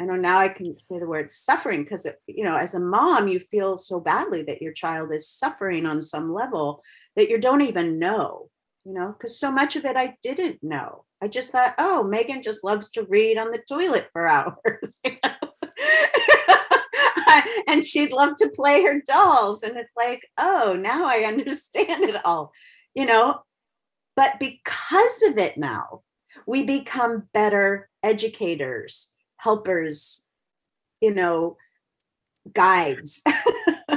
I 0.00 0.04
know 0.04 0.16
now 0.16 0.38
I 0.38 0.48
can 0.48 0.76
say 0.76 0.98
the 0.98 1.06
word 1.06 1.30
suffering 1.30 1.84
because, 1.84 2.06
you 2.26 2.44
know, 2.44 2.56
as 2.56 2.74
a 2.74 2.80
mom, 2.80 3.28
you 3.28 3.38
feel 3.38 3.78
so 3.78 4.00
badly 4.00 4.42
that 4.44 4.60
your 4.60 4.72
child 4.72 5.12
is 5.12 5.28
suffering 5.28 5.86
on 5.86 6.02
some 6.02 6.32
level 6.32 6.82
that 7.14 7.30
you 7.30 7.38
don't 7.38 7.62
even 7.62 7.98
know, 8.00 8.50
you 8.84 8.92
know, 8.92 9.14
because 9.16 9.38
so 9.38 9.52
much 9.52 9.76
of 9.76 9.84
it 9.84 9.96
I 9.96 10.16
didn't 10.22 10.62
know. 10.62 11.04
I 11.22 11.28
just 11.28 11.50
thought, 11.50 11.74
oh, 11.78 12.02
Megan 12.02 12.42
just 12.42 12.64
loves 12.64 12.90
to 12.90 13.04
read 13.04 13.38
on 13.38 13.52
the 13.52 13.62
toilet 13.68 14.08
for 14.12 14.26
hours. 14.28 15.00
You 15.04 15.12
know? 15.22 15.34
and 17.68 17.84
she'd 17.84 18.12
love 18.12 18.36
to 18.36 18.48
play 18.48 18.82
her 18.82 19.00
dolls. 19.06 19.62
And 19.62 19.76
it's 19.76 19.94
like, 19.96 20.28
oh, 20.38 20.76
now 20.78 21.06
I 21.06 21.24
understand 21.24 22.04
it 22.04 22.16
all, 22.24 22.52
you 22.94 23.06
know. 23.06 23.40
But 24.16 24.38
because 24.38 25.22
of 25.28 25.38
it 25.38 25.56
now, 25.58 26.02
we 26.46 26.62
become 26.62 27.28
better 27.32 27.88
educators, 28.02 29.12
helpers, 29.38 30.24
you 31.00 31.12
know, 31.12 31.56
guides. 32.52 33.22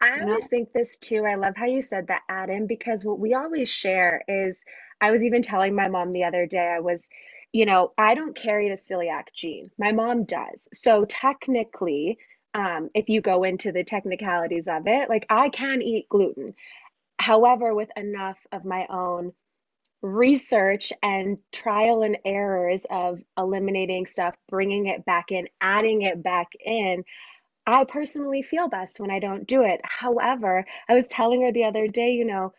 I 0.00 0.20
always 0.22 0.46
think 0.46 0.72
this 0.72 0.98
too. 0.98 1.24
I 1.24 1.34
love 1.34 1.54
how 1.56 1.66
you 1.66 1.82
said 1.82 2.06
that, 2.08 2.22
Adam, 2.28 2.66
because 2.66 3.04
what 3.04 3.18
we 3.18 3.34
always 3.34 3.70
share 3.70 4.22
is 4.28 4.60
I 5.00 5.10
was 5.10 5.22
even 5.22 5.42
telling 5.42 5.74
my 5.74 5.88
mom 5.88 6.12
the 6.12 6.24
other 6.24 6.46
day, 6.46 6.74
I 6.76 6.80
was, 6.80 7.06
you 7.52 7.66
know, 7.66 7.92
I 7.98 8.14
don't 8.14 8.36
carry 8.36 8.68
the 8.68 8.76
celiac 8.76 9.32
gene. 9.34 9.66
My 9.78 9.92
mom 9.92 10.24
does. 10.24 10.68
So 10.72 11.04
technically, 11.04 12.18
um, 12.54 12.88
if 12.94 13.08
you 13.08 13.20
go 13.20 13.44
into 13.44 13.72
the 13.72 13.84
technicalities 13.84 14.68
of 14.68 14.86
it, 14.86 15.08
like 15.08 15.26
I 15.28 15.48
can 15.48 15.82
eat 15.82 16.08
gluten. 16.08 16.54
However, 17.18 17.74
with 17.74 17.90
enough 17.96 18.38
of 18.52 18.64
my 18.64 18.86
own 18.88 19.32
research 20.02 20.92
and 21.02 21.38
trial 21.52 22.02
and 22.02 22.18
errors 22.24 22.86
of 22.88 23.20
eliminating 23.36 24.06
stuff, 24.06 24.34
bringing 24.48 24.86
it 24.86 25.04
back 25.04 25.32
in, 25.32 25.48
adding 25.60 26.02
it 26.02 26.22
back 26.22 26.48
in, 26.64 27.04
I 27.66 27.84
personally 27.84 28.42
feel 28.42 28.68
best 28.68 29.00
when 29.00 29.10
I 29.10 29.18
don't 29.18 29.46
do 29.46 29.62
it. 29.62 29.80
However, 29.84 30.64
I 30.88 30.94
was 30.94 31.06
telling 31.08 31.42
her 31.42 31.52
the 31.52 31.64
other 31.64 31.86
day, 31.86 32.12
you 32.12 32.24
know, 32.24 32.54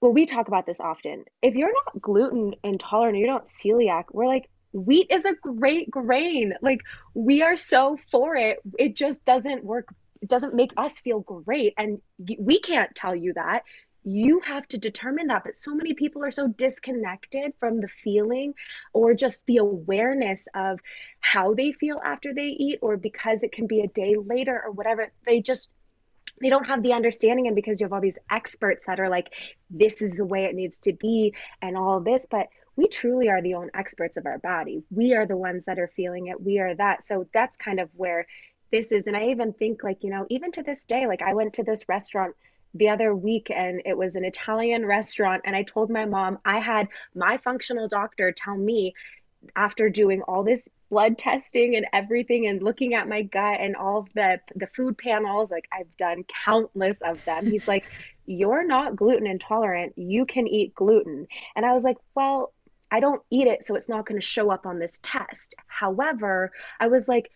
well, 0.00 0.12
we 0.12 0.26
talk 0.26 0.48
about 0.48 0.66
this 0.66 0.80
often. 0.80 1.24
If 1.42 1.54
you're 1.54 1.72
not 1.72 2.02
gluten 2.02 2.54
intolerant, 2.62 3.18
you're 3.18 3.28
not 3.28 3.46
celiac, 3.46 4.04
we're 4.12 4.26
like, 4.26 4.48
wheat 4.72 5.08
is 5.10 5.24
a 5.24 5.34
great 5.34 5.90
grain. 5.90 6.52
Like, 6.60 6.80
we 7.14 7.42
are 7.42 7.56
so 7.56 7.96
for 7.96 8.36
it. 8.36 8.58
It 8.78 8.96
just 8.96 9.24
doesn't 9.24 9.64
work, 9.64 9.88
it 10.20 10.28
doesn't 10.28 10.54
make 10.54 10.72
us 10.76 10.98
feel 11.00 11.20
great. 11.20 11.74
And 11.76 12.00
we 12.38 12.60
can't 12.60 12.94
tell 12.94 13.14
you 13.14 13.34
that. 13.34 13.64
You 14.04 14.40
have 14.40 14.66
to 14.68 14.78
determine 14.78 15.28
that. 15.28 15.44
But 15.44 15.56
so 15.56 15.74
many 15.74 15.94
people 15.94 16.24
are 16.24 16.32
so 16.32 16.48
disconnected 16.48 17.52
from 17.60 17.80
the 17.80 17.88
feeling 17.88 18.54
or 18.92 19.14
just 19.14 19.46
the 19.46 19.58
awareness 19.58 20.48
of 20.54 20.80
how 21.20 21.54
they 21.54 21.70
feel 21.70 22.00
after 22.04 22.34
they 22.34 22.48
eat, 22.48 22.80
or 22.82 22.96
because 22.96 23.44
it 23.44 23.52
can 23.52 23.68
be 23.68 23.80
a 23.80 23.86
day 23.86 24.16
later 24.16 24.60
or 24.64 24.72
whatever. 24.72 25.12
They 25.24 25.40
just 25.40 25.70
they 26.40 26.48
don't 26.48 26.64
have 26.64 26.82
the 26.82 26.92
understanding 26.92 27.46
and 27.46 27.54
because 27.54 27.80
you 27.80 27.84
have 27.84 27.92
all 27.92 28.00
these 28.00 28.18
experts 28.30 28.86
that 28.86 28.98
are 28.98 29.08
like 29.08 29.28
this 29.70 30.02
is 30.02 30.14
the 30.14 30.24
way 30.24 30.44
it 30.44 30.54
needs 30.54 30.78
to 30.80 30.92
be 30.92 31.34
and 31.60 31.76
all 31.76 32.00
this 32.00 32.26
but 32.30 32.48
we 32.76 32.88
truly 32.88 33.28
are 33.28 33.42
the 33.42 33.54
own 33.54 33.70
experts 33.74 34.16
of 34.16 34.26
our 34.26 34.38
body. 34.38 34.82
We 34.90 35.14
are 35.14 35.26
the 35.26 35.36
ones 35.36 35.64
that 35.66 35.78
are 35.78 35.90
feeling 35.94 36.28
it. 36.28 36.42
We 36.42 36.58
are 36.58 36.74
that. 36.74 37.06
So 37.06 37.26
that's 37.32 37.56
kind 37.56 37.80
of 37.80 37.90
where 37.94 38.26
this 38.70 38.90
is. 38.90 39.06
And 39.06 39.16
i 39.16 39.26
even 39.26 39.52
think 39.52 39.84
like 39.84 40.02
you 40.02 40.10
know 40.10 40.26
even 40.30 40.50
to 40.52 40.62
this 40.62 40.84
day 40.84 41.06
like 41.06 41.22
i 41.22 41.34
went 41.34 41.52
to 41.54 41.62
this 41.62 41.88
restaurant 41.88 42.34
the 42.74 42.88
other 42.88 43.14
week 43.14 43.50
and 43.54 43.82
it 43.84 43.96
was 43.96 44.16
an 44.16 44.24
italian 44.24 44.84
restaurant. 44.84 45.42
And 45.44 45.54
i 45.54 45.62
told 45.62 45.90
my 45.90 46.06
mom 46.06 46.38
i 46.44 46.58
had 46.58 46.88
my 47.14 47.36
functional 47.38 47.86
doctor 47.86 48.32
tell 48.32 48.56
me 48.56 48.94
after 49.56 49.90
doing 49.90 50.22
all 50.22 50.42
this 50.42 50.68
blood 50.88 51.18
testing 51.18 51.76
and 51.76 51.86
everything 51.92 52.46
and 52.46 52.62
looking 52.62 52.94
at 52.94 53.08
my 53.08 53.22
gut 53.22 53.60
and 53.60 53.76
all 53.76 54.00
of 54.00 54.08
the 54.14 54.38
the 54.56 54.66
food 54.68 54.96
panels 54.98 55.50
like 55.50 55.66
I've 55.72 55.96
done 55.96 56.24
countless 56.44 57.00
of 57.00 57.24
them. 57.24 57.46
He's 57.46 57.66
like 57.68 57.86
you're 58.26 58.64
not 58.64 58.94
gluten 58.94 59.26
intolerant. 59.26 59.94
You 59.96 60.24
can 60.26 60.46
eat 60.46 60.74
gluten. 60.74 61.26
And 61.56 61.66
I 61.66 61.72
was 61.72 61.82
like 61.82 61.96
well 62.14 62.52
I 62.92 63.00
don't 63.00 63.22
eat 63.30 63.48
it 63.48 63.64
so 63.64 63.74
it's 63.74 63.88
not 63.88 64.06
going 64.06 64.20
to 64.20 64.26
show 64.26 64.50
up 64.50 64.66
on 64.66 64.78
this 64.78 65.00
test 65.02 65.54
however 65.66 66.52
I 66.78 66.86
was 66.88 67.08
like 67.08 67.30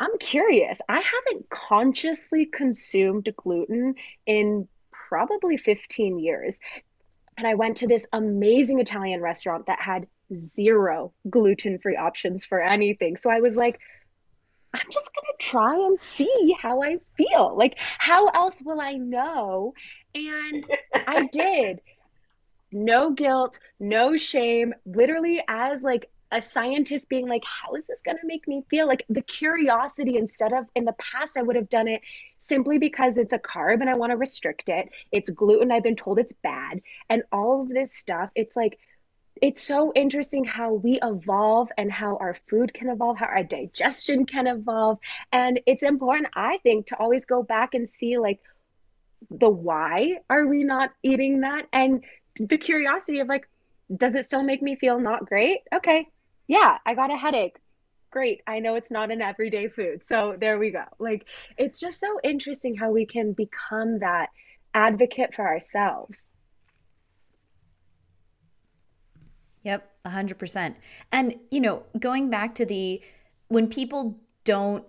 I'm 0.00 0.18
curious 0.18 0.80
I 0.88 1.00
haven't 1.00 1.50
consciously 1.50 2.46
consumed 2.46 3.28
gluten 3.36 3.94
in 4.26 4.66
probably 4.90 5.56
15 5.56 6.18
years 6.18 6.60
and 7.36 7.46
I 7.46 7.54
went 7.54 7.78
to 7.78 7.86
this 7.86 8.06
amazing 8.12 8.80
Italian 8.80 9.20
restaurant 9.20 9.66
that 9.66 9.80
had 9.80 10.06
zero 10.36 11.12
gluten 11.28 11.78
free 11.78 11.96
options 11.96 12.44
for 12.44 12.60
anything. 12.60 13.16
So 13.16 13.30
I 13.30 13.40
was 13.40 13.56
like, 13.56 13.80
I'm 14.72 14.86
just 14.90 15.10
going 15.14 15.26
to 15.26 15.46
try 15.46 15.74
and 15.74 16.00
see 16.00 16.54
how 16.60 16.82
I 16.82 16.98
feel. 17.16 17.56
Like, 17.56 17.78
how 17.98 18.28
else 18.28 18.62
will 18.62 18.80
I 18.80 18.92
know? 18.92 19.74
And 20.14 20.64
I 20.94 21.26
did. 21.32 21.80
No 22.72 23.10
guilt, 23.10 23.58
no 23.78 24.16
shame, 24.16 24.74
literally 24.84 25.42
as 25.48 25.82
like 25.82 26.10
a 26.32 26.40
scientist 26.40 27.08
being 27.08 27.28
like, 27.28 27.44
how 27.44 27.74
is 27.74 27.84
this 27.86 28.00
going 28.02 28.18
to 28.18 28.26
make 28.26 28.46
me 28.46 28.64
feel? 28.70 28.86
Like 28.86 29.04
the 29.08 29.22
curiosity 29.22 30.16
instead 30.16 30.52
of 30.52 30.66
in 30.76 30.84
the 30.84 30.92
past, 30.92 31.36
I 31.36 31.42
would 31.42 31.56
have 31.56 31.68
done 31.68 31.88
it 31.88 32.02
simply 32.38 32.78
because 32.78 33.18
it's 33.18 33.32
a 33.32 33.38
carb 33.38 33.80
and 33.80 33.90
I 33.90 33.96
want 33.96 34.10
to 34.10 34.16
restrict 34.16 34.68
it. 34.68 34.88
It's 35.10 35.30
gluten. 35.30 35.72
I've 35.72 35.82
been 35.82 35.96
told 35.96 36.18
it's 36.18 36.32
bad. 36.32 36.82
And 37.08 37.24
all 37.32 37.62
of 37.62 37.68
this 37.68 37.92
stuff, 37.92 38.30
it's 38.34 38.54
like, 38.54 38.78
it's 39.42 39.62
so 39.62 39.92
interesting 39.94 40.44
how 40.44 40.74
we 40.74 40.98
evolve 41.02 41.70
and 41.78 41.90
how 41.90 42.16
our 42.18 42.36
food 42.48 42.74
can 42.74 42.88
evolve, 42.90 43.16
how 43.16 43.26
our 43.26 43.42
digestion 43.42 44.26
can 44.26 44.46
evolve. 44.46 44.98
And 45.32 45.60
it's 45.66 45.82
important, 45.82 46.28
I 46.34 46.58
think, 46.58 46.86
to 46.86 46.96
always 46.96 47.24
go 47.24 47.42
back 47.42 47.74
and 47.74 47.88
see 47.88 48.18
like 48.18 48.40
the 49.30 49.48
why 49.48 50.18
are 50.28 50.46
we 50.46 50.64
not 50.64 50.90
eating 51.02 51.40
that? 51.40 51.66
And 51.72 52.04
the 52.40 52.58
curiosity 52.58 53.20
of 53.20 53.28
like, 53.28 53.48
does 53.94 54.14
it 54.14 54.26
still 54.26 54.42
make 54.42 54.62
me 54.62 54.76
feel 54.76 54.98
not 54.98 55.26
great? 55.26 55.60
Okay. 55.74 56.08
Yeah, 56.46 56.78
I 56.86 56.94
got 56.94 57.12
a 57.12 57.16
headache. 57.16 57.56
Great. 58.10 58.40
I 58.46 58.58
know 58.58 58.74
it's 58.74 58.90
not 58.90 59.12
an 59.12 59.20
everyday 59.22 59.68
food. 59.68 60.02
So 60.02 60.34
there 60.38 60.58
we 60.58 60.70
go. 60.70 60.84
Like, 60.98 61.26
it's 61.56 61.78
just 61.78 62.00
so 62.00 62.18
interesting 62.24 62.76
how 62.76 62.90
we 62.90 63.06
can 63.06 63.32
become 63.34 64.00
that 64.00 64.30
advocate 64.74 65.34
for 65.34 65.46
ourselves. 65.46 66.30
Yep, 69.62 69.88
100%. 70.06 70.74
And, 71.12 71.36
you 71.50 71.60
know, 71.60 71.84
going 71.98 72.30
back 72.30 72.54
to 72.56 72.64
the 72.64 73.00
when 73.48 73.68
people 73.68 74.18
don't 74.44 74.84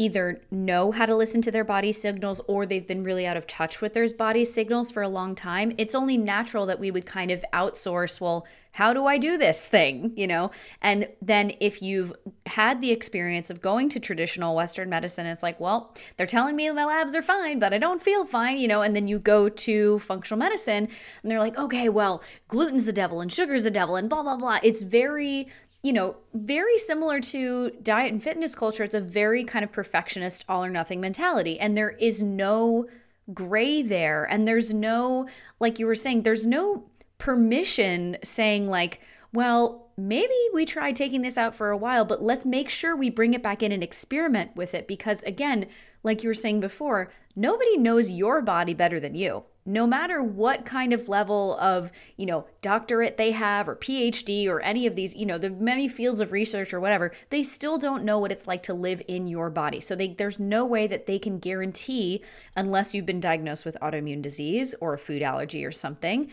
either 0.00 0.40
know 0.50 0.90
how 0.90 1.04
to 1.04 1.14
listen 1.14 1.42
to 1.42 1.50
their 1.50 1.62
body 1.62 1.92
signals 1.92 2.40
or 2.48 2.64
they've 2.64 2.86
been 2.86 3.04
really 3.04 3.26
out 3.26 3.36
of 3.36 3.46
touch 3.46 3.82
with 3.82 3.92
their 3.92 4.08
body 4.14 4.46
signals 4.46 4.90
for 4.90 5.02
a 5.02 5.08
long 5.08 5.34
time, 5.34 5.72
it's 5.76 5.94
only 5.94 6.16
natural 6.16 6.64
that 6.64 6.80
we 6.80 6.90
would 6.90 7.04
kind 7.04 7.30
of 7.30 7.44
outsource, 7.52 8.18
well, 8.18 8.46
how 8.72 8.94
do 8.94 9.04
I 9.04 9.18
do 9.18 9.36
this 9.36 9.66
thing, 9.66 10.12
you 10.16 10.26
know? 10.26 10.52
And 10.80 11.08
then 11.20 11.52
if 11.60 11.82
you've 11.82 12.14
had 12.46 12.80
the 12.80 12.92
experience 12.92 13.50
of 13.50 13.60
going 13.60 13.90
to 13.90 14.00
traditional 14.00 14.56
Western 14.56 14.88
medicine, 14.88 15.26
it's 15.26 15.42
like, 15.42 15.60
well, 15.60 15.94
they're 16.16 16.26
telling 16.26 16.56
me 16.56 16.70
my 16.70 16.86
labs 16.86 17.14
are 17.14 17.20
fine, 17.20 17.58
but 17.58 17.74
I 17.74 17.78
don't 17.78 18.00
feel 18.00 18.24
fine, 18.24 18.56
you 18.56 18.68
know? 18.68 18.80
And 18.80 18.96
then 18.96 19.06
you 19.06 19.18
go 19.18 19.50
to 19.50 19.98
functional 19.98 20.38
medicine 20.38 20.88
and 21.22 21.30
they're 21.30 21.40
like, 21.40 21.58
okay, 21.58 21.90
well, 21.90 22.22
gluten's 22.48 22.86
the 22.86 22.92
devil 22.92 23.20
and 23.20 23.30
sugar's 23.30 23.64
the 23.64 23.70
devil 23.70 23.96
and 23.96 24.08
blah, 24.08 24.22
blah, 24.22 24.36
blah. 24.36 24.60
It's 24.62 24.82
very 24.82 25.48
you 25.82 25.92
know, 25.92 26.16
very 26.34 26.76
similar 26.78 27.20
to 27.20 27.70
diet 27.82 28.12
and 28.12 28.22
fitness 28.22 28.54
culture. 28.54 28.84
It's 28.84 28.94
a 28.94 29.00
very 29.00 29.44
kind 29.44 29.64
of 29.64 29.72
perfectionist, 29.72 30.44
all 30.48 30.64
or 30.64 30.70
nothing 30.70 31.00
mentality. 31.00 31.58
And 31.58 31.76
there 31.76 31.90
is 31.90 32.22
no 32.22 32.86
gray 33.32 33.82
there. 33.82 34.24
And 34.24 34.46
there's 34.46 34.74
no, 34.74 35.26
like 35.58 35.78
you 35.78 35.86
were 35.86 35.94
saying, 35.94 36.22
there's 36.22 36.46
no 36.46 36.84
permission 37.18 38.18
saying, 38.22 38.68
like, 38.68 39.00
well, 39.32 39.90
maybe 39.96 40.34
we 40.52 40.66
try 40.66 40.92
taking 40.92 41.22
this 41.22 41.38
out 41.38 41.54
for 41.54 41.70
a 41.70 41.76
while, 41.76 42.04
but 42.04 42.22
let's 42.22 42.44
make 42.44 42.68
sure 42.68 42.96
we 42.96 43.08
bring 43.10 43.32
it 43.32 43.42
back 43.42 43.62
in 43.62 43.72
and 43.72 43.82
experiment 43.82 44.56
with 44.56 44.74
it 44.74 44.88
because, 44.88 45.22
again, 45.22 45.66
like 46.02 46.22
you 46.22 46.28
were 46.28 46.34
saying 46.34 46.60
before, 46.60 47.10
nobody 47.36 47.76
knows 47.76 48.10
your 48.10 48.42
body 48.42 48.74
better 48.74 48.98
than 48.98 49.14
you. 49.14 49.44
No 49.66 49.86
matter 49.86 50.22
what 50.22 50.64
kind 50.64 50.92
of 50.92 51.08
level 51.08 51.56
of, 51.58 51.92
you 52.16 52.26
know, 52.26 52.46
doctorate 52.62 53.16
they 53.16 53.32
have 53.32 53.68
or 53.68 53.76
PhD 53.76 54.48
or 54.48 54.60
any 54.60 54.86
of 54.86 54.96
these, 54.96 55.14
you 55.14 55.26
know, 55.26 55.38
the 55.38 55.50
many 55.50 55.88
fields 55.88 56.20
of 56.20 56.32
research 56.32 56.72
or 56.72 56.80
whatever, 56.80 57.12
they 57.28 57.42
still 57.42 57.78
don't 57.78 58.04
know 58.04 58.18
what 58.18 58.32
it's 58.32 58.46
like 58.46 58.62
to 58.64 58.74
live 58.74 59.02
in 59.06 59.26
your 59.26 59.50
body. 59.50 59.80
So 59.80 59.94
they, 59.94 60.08
there's 60.08 60.38
no 60.38 60.64
way 60.64 60.86
that 60.86 61.06
they 61.06 61.18
can 61.18 61.38
guarantee, 61.38 62.22
unless 62.56 62.94
you've 62.94 63.06
been 63.06 63.20
diagnosed 63.20 63.64
with 63.64 63.76
autoimmune 63.82 64.22
disease 64.22 64.74
or 64.80 64.94
a 64.94 64.98
food 64.98 65.22
allergy 65.22 65.64
or 65.64 65.72
something, 65.72 66.30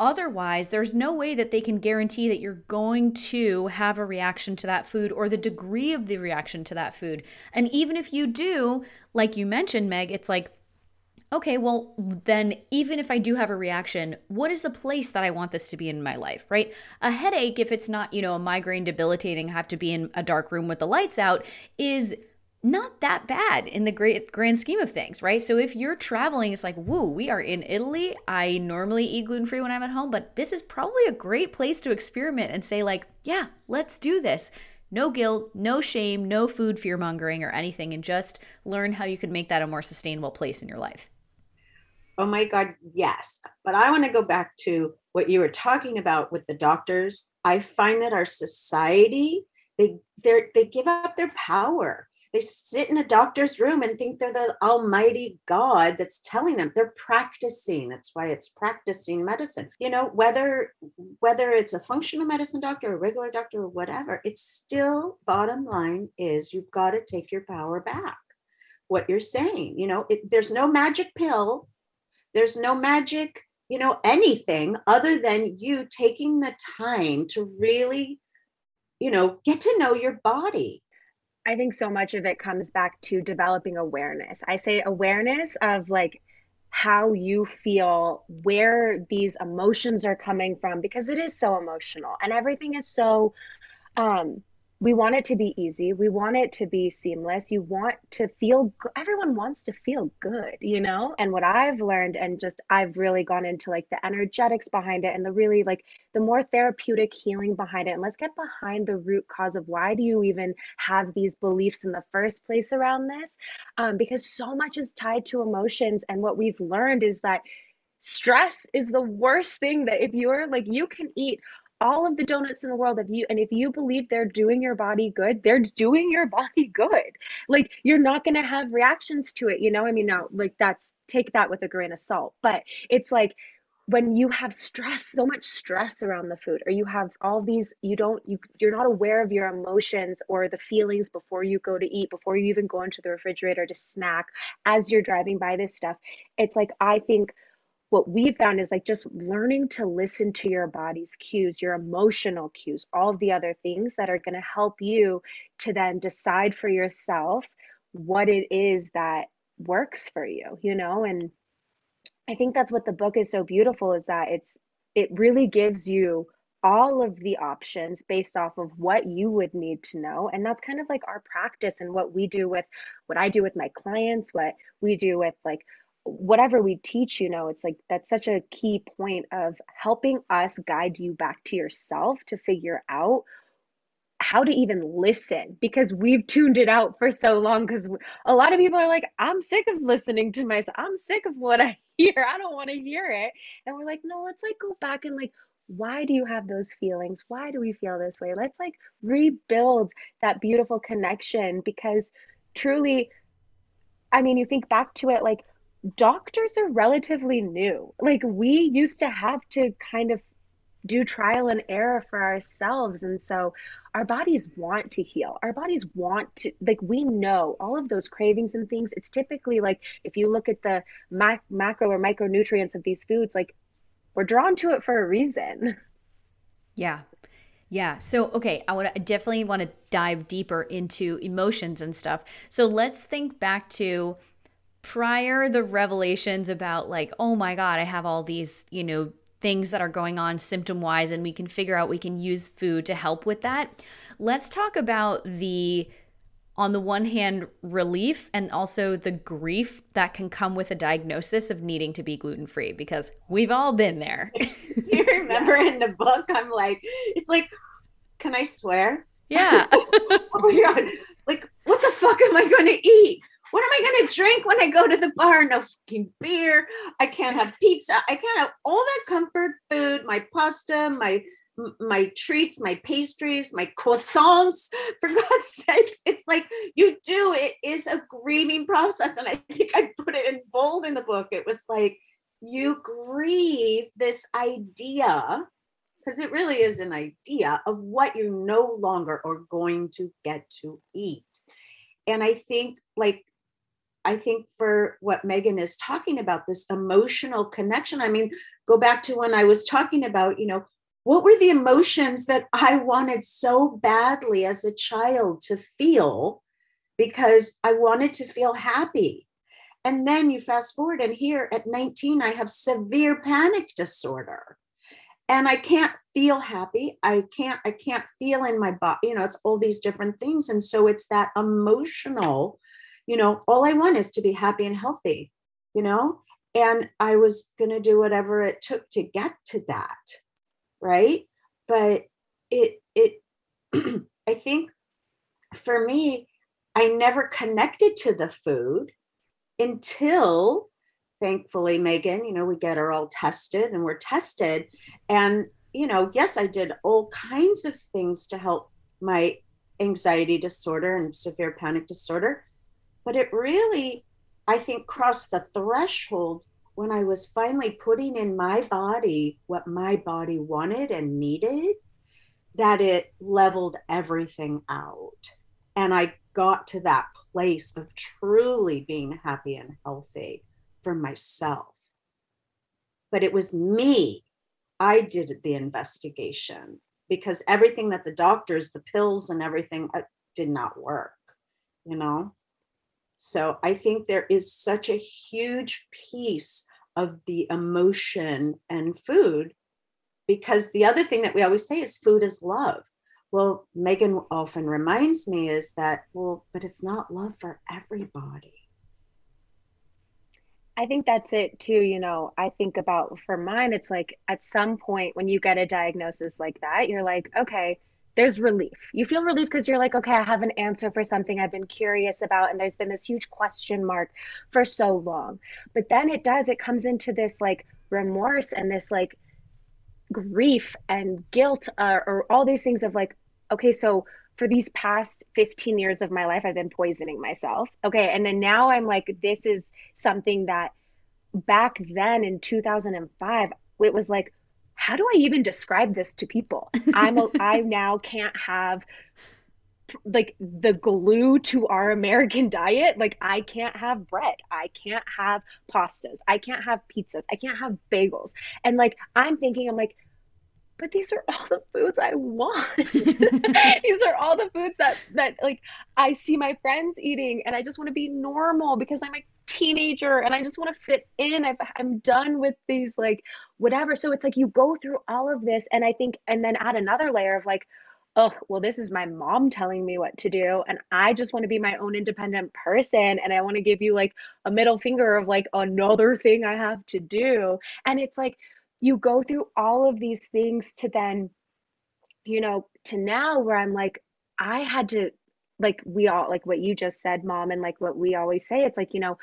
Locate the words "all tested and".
342.92-343.84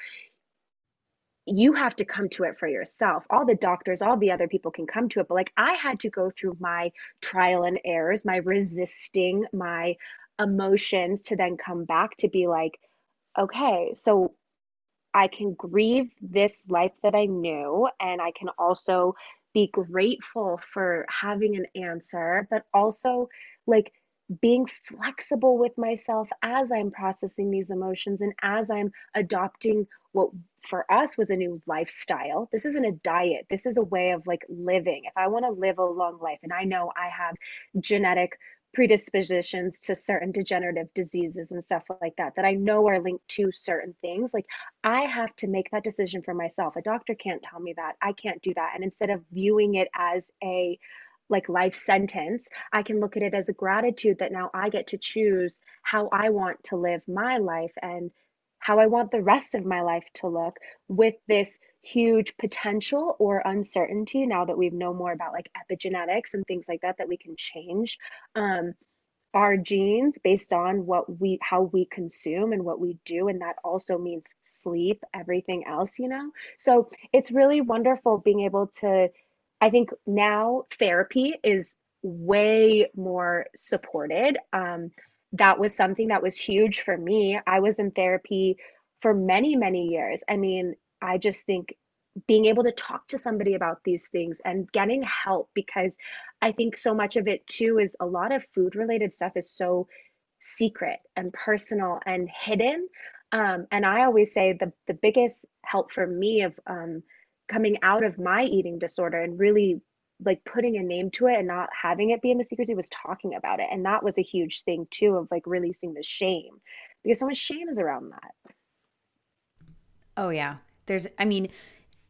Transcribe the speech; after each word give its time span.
you 1.48 1.72
have 1.74 1.96
to 1.96 2.06
come 2.06 2.28
to 2.28 2.44
it 2.44 2.60
for 2.60 2.68
yourself. 2.68 3.26
All 3.30 3.46
the 3.46 3.56
doctors, 3.56 4.02
all 4.02 4.18
the 4.18 4.32
other 4.32 4.50
people 4.50 4.70
can 4.70 4.86
come 4.86 5.08
to 5.10 5.22
it, 5.22 5.30
but 5.30 5.36
like 5.36 5.54
I 5.56 5.74
had 5.74 6.02
to 6.02 6.10
go 6.10 6.30
through 6.30 6.58
my 6.60 6.92
trial 7.22 7.64
and 7.64 7.80
errors, 7.86 8.26
my 8.26 8.38
resisting, 8.38 9.46
my 9.54 9.96
emotions 10.40 11.24
to 11.24 11.38
then 11.38 11.56
come 11.56 11.86
back 11.86 12.18
to 12.18 12.28
be 12.28 12.48
like, 12.48 12.78
okay, 13.40 13.92
so 13.94 14.34
I 15.14 15.30
can 15.30 15.54
grieve 15.54 16.12
this 16.22 16.66
life 16.68 16.92
that 17.02 17.16
I 17.16 17.26
knew, 17.26 17.88
and 18.00 18.22
I 18.22 18.32
can 18.32 18.50
also 18.60 19.16
be 19.54 19.68
grateful 19.68 20.60
for 20.74 21.06
having 21.10 21.56
an 21.56 21.66
answer, 21.82 22.46
but 22.52 22.66
also 22.74 23.30
like 23.66 23.94
being 24.42 24.68
flexible 24.86 25.58
with 25.58 25.78
myself 25.78 26.30
as 26.42 26.72
I'm 26.72 26.92
processing 26.92 27.50
these 27.50 27.72
emotions 27.72 28.22
and 28.22 28.34
as 28.42 28.70
I'm 28.70 28.92
adopting 29.16 29.88
what 30.12 30.30
for 30.66 30.92
us 30.92 31.18
was 31.18 31.30
a 31.30 31.36
new 31.36 31.62
lifestyle. 31.66 32.50
This 32.52 32.66
isn't 32.66 32.86
a 32.86 32.92
diet. 32.92 33.46
This 33.50 33.66
is 33.66 33.78
a 33.78 33.84
way 33.84 34.12
of 34.12 34.28
like 34.28 34.46
living. 34.50 35.04
If 35.06 35.14
I 35.16 35.28
want 35.28 35.46
to 35.46 35.52
live 35.52 35.78
a 35.78 35.86
long 35.86 36.20
life 36.22 36.40
and 36.44 36.52
I 36.52 36.64
know 36.64 36.92
I 36.98 37.10
have 37.10 37.36
genetic 37.82 38.38
predispositions 38.74 39.82
to 39.82 39.96
certain 39.96 40.32
degenerative 40.32 40.94
diseases 40.94 41.52
and 41.52 41.64
stuff 41.64 41.84
like 42.02 42.14
that 42.18 42.34
that 42.36 42.46
I 42.46 42.52
know 42.52 42.88
are 42.88 43.00
linked 43.00 43.28
to 43.30 43.50
certain 43.54 43.96
things. 44.02 44.34
Like 44.34 44.46
I 44.84 45.02
have 45.02 45.36
to 45.38 45.48
make 45.48 45.72
that 45.72 45.84
decision 45.84 46.22
for 46.22 46.34
myself. 46.34 46.76
A 46.76 46.82
doctor 46.82 47.16
can't 47.16 47.42
tell 47.42 47.60
me 47.60 47.74
that. 47.78 47.94
I 48.02 48.12
can't 48.12 48.42
do 48.42 48.54
that. 48.56 48.74
And 48.76 48.84
instead 48.84 49.10
of 49.10 49.22
viewing 49.32 49.76
it 49.76 49.88
as 49.96 50.32
a 50.44 50.78
like 51.30 51.50
life 51.50 51.76
sentence, 51.76 52.50
I 52.72 52.84
can 52.84 53.00
look 53.00 53.18
at 53.18 53.24
it 53.24 53.34
as 53.34 53.50
a 53.50 53.54
gratitude 53.54 54.20
that 54.20 54.32
now 54.32 54.50
I 54.54 54.70
get 54.70 54.88
to 54.88 54.98
choose 54.98 55.62
how 55.82 56.10
I 56.12 56.30
want 56.30 56.64
to 56.66 56.78
live 56.78 57.02
my 57.08 57.38
life 57.38 57.74
and 57.82 58.12
how 58.60 58.80
I 58.80 58.88
want 58.88 59.12
the 59.12 59.22
rest 59.22 59.56
of 59.56 59.66
my 59.66 59.82
life 59.82 60.06
to 60.16 60.28
look 60.28 60.58
with 60.88 61.16
this 61.28 61.60
huge 61.82 62.36
potential 62.38 63.16
or 63.20 63.42
uncertainty 63.46 64.26
now 64.26 64.46
that 64.46 64.58
we've 64.58 64.74
know 64.74 64.94
more 64.94 65.12
about 65.12 65.32
like 65.32 65.50
epigenetics 65.56 66.34
and 66.34 66.46
things 66.46 66.66
like 66.68 66.82
that 66.82 66.98
that 66.98 67.08
we 67.08 67.18
can 67.18 67.36
change 67.38 67.98
um, 68.36 68.74
our 69.34 69.56
genes 69.56 70.18
based 70.24 70.52
on 70.52 70.86
what 70.86 71.20
we 71.20 71.38
how 71.42 71.64
we 71.74 71.86
consume 71.86 72.52
and 72.54 72.64
what 72.64 72.80
we 72.80 72.98
do 73.06 73.28
and 73.28 73.42
that 73.42 73.56
also 73.64 73.98
means 73.98 74.24
sleep 74.44 75.04
everything 75.14 75.66
else 75.68 75.92
you 76.00 76.10
know? 76.10 76.32
So 76.58 76.90
it's 77.14 77.32
really 77.32 77.62
wonderful 77.62 78.18
being 78.18 78.42
able 78.42 78.68
to 78.80 79.10
i 79.62 79.70
think 79.70 79.90
now 80.06 80.64
therapy 80.78 81.36
is 81.44 81.76
way 82.04 82.90
more 82.96 83.48
supported. 83.56 84.38
Um, 84.54 84.92
that 85.34 85.60
was 85.60 85.76
something 85.76 86.08
that 86.08 86.24
was 86.24 86.40
huge 86.40 86.82
for 86.82 86.98
me. 86.98 87.40
I 87.46 87.60
was 87.60 87.80
in 87.80 87.92
therapy 87.92 88.58
for 89.02 89.14
many, 89.14 89.56
many 89.56 89.88
years. 89.88 90.24
I 90.30 90.38
mean, 90.38 90.76
I 91.02 91.18
just 91.18 91.46
think 91.46 91.76
being 92.28 92.46
able 92.46 92.64
to 92.64 92.72
talk 92.72 93.08
to 93.10 93.18
somebody 93.18 93.54
about 93.54 93.84
these 93.84 94.08
things 94.08 94.40
and 94.44 94.72
getting 94.72 95.04
help 95.04 95.50
because 95.54 95.96
I 96.42 96.52
think 96.52 96.78
so 96.78 96.94
much 96.96 97.16
of 97.16 97.28
it 97.28 97.46
too 97.46 97.78
is 97.78 97.96
a 98.00 98.06
lot 98.06 98.32
of 98.32 98.46
food 98.56 98.76
related 98.76 99.14
stuff 99.14 99.34
is 99.36 99.52
so 99.52 99.88
secret 100.42 101.00
and 101.16 101.32
personal 101.34 102.00
and 102.06 102.28
hidden. 102.30 102.88
Um, 103.32 103.68
and 103.72 103.86
I 103.86 104.06
always 104.06 104.34
say 104.34 104.54
the 104.54 104.72
the 104.88 104.94
biggest 104.96 105.46
help 105.64 105.92
for 105.92 106.08
me 106.08 106.44
of 106.44 106.58
um, 106.66 107.04
coming 107.48 107.78
out 107.82 108.04
of 108.04 108.20
my 108.20 108.44
eating 108.44 108.80
disorder 108.80 109.22
and 109.22 109.40
really 109.40 109.82
like 110.24 110.44
putting 110.46 110.78
a 110.78 110.84
name 110.84 111.12
to 111.12 111.28
it 111.28 111.38
and 111.38 111.48
not 111.48 111.70
having 111.80 112.10
it 112.10 112.22
be 112.22 112.32
in 112.32 112.38
the 112.38 112.44
secrecy 112.44 112.74
was 112.74 112.90
talking 112.90 113.36
about 113.36 113.60
it. 113.60 113.68
And 113.72 113.86
that 113.86 114.04
was 114.04 114.18
a 114.18 114.24
huge 114.24 114.64
thing 114.64 114.88
too 114.90 115.16
of 115.16 115.28
like 115.30 115.46
releasing 115.46 115.94
the 115.94 116.04
shame 116.04 116.60
because 117.04 117.20
so 117.20 117.28
much 117.28 117.38
shame 117.38 117.70
is 117.70 117.80
around 117.80 118.12
that. 118.12 118.54
Oh 120.16 120.30
yeah. 120.30 120.58
There's 120.88 121.08
I 121.20 121.26
mean 121.26 121.50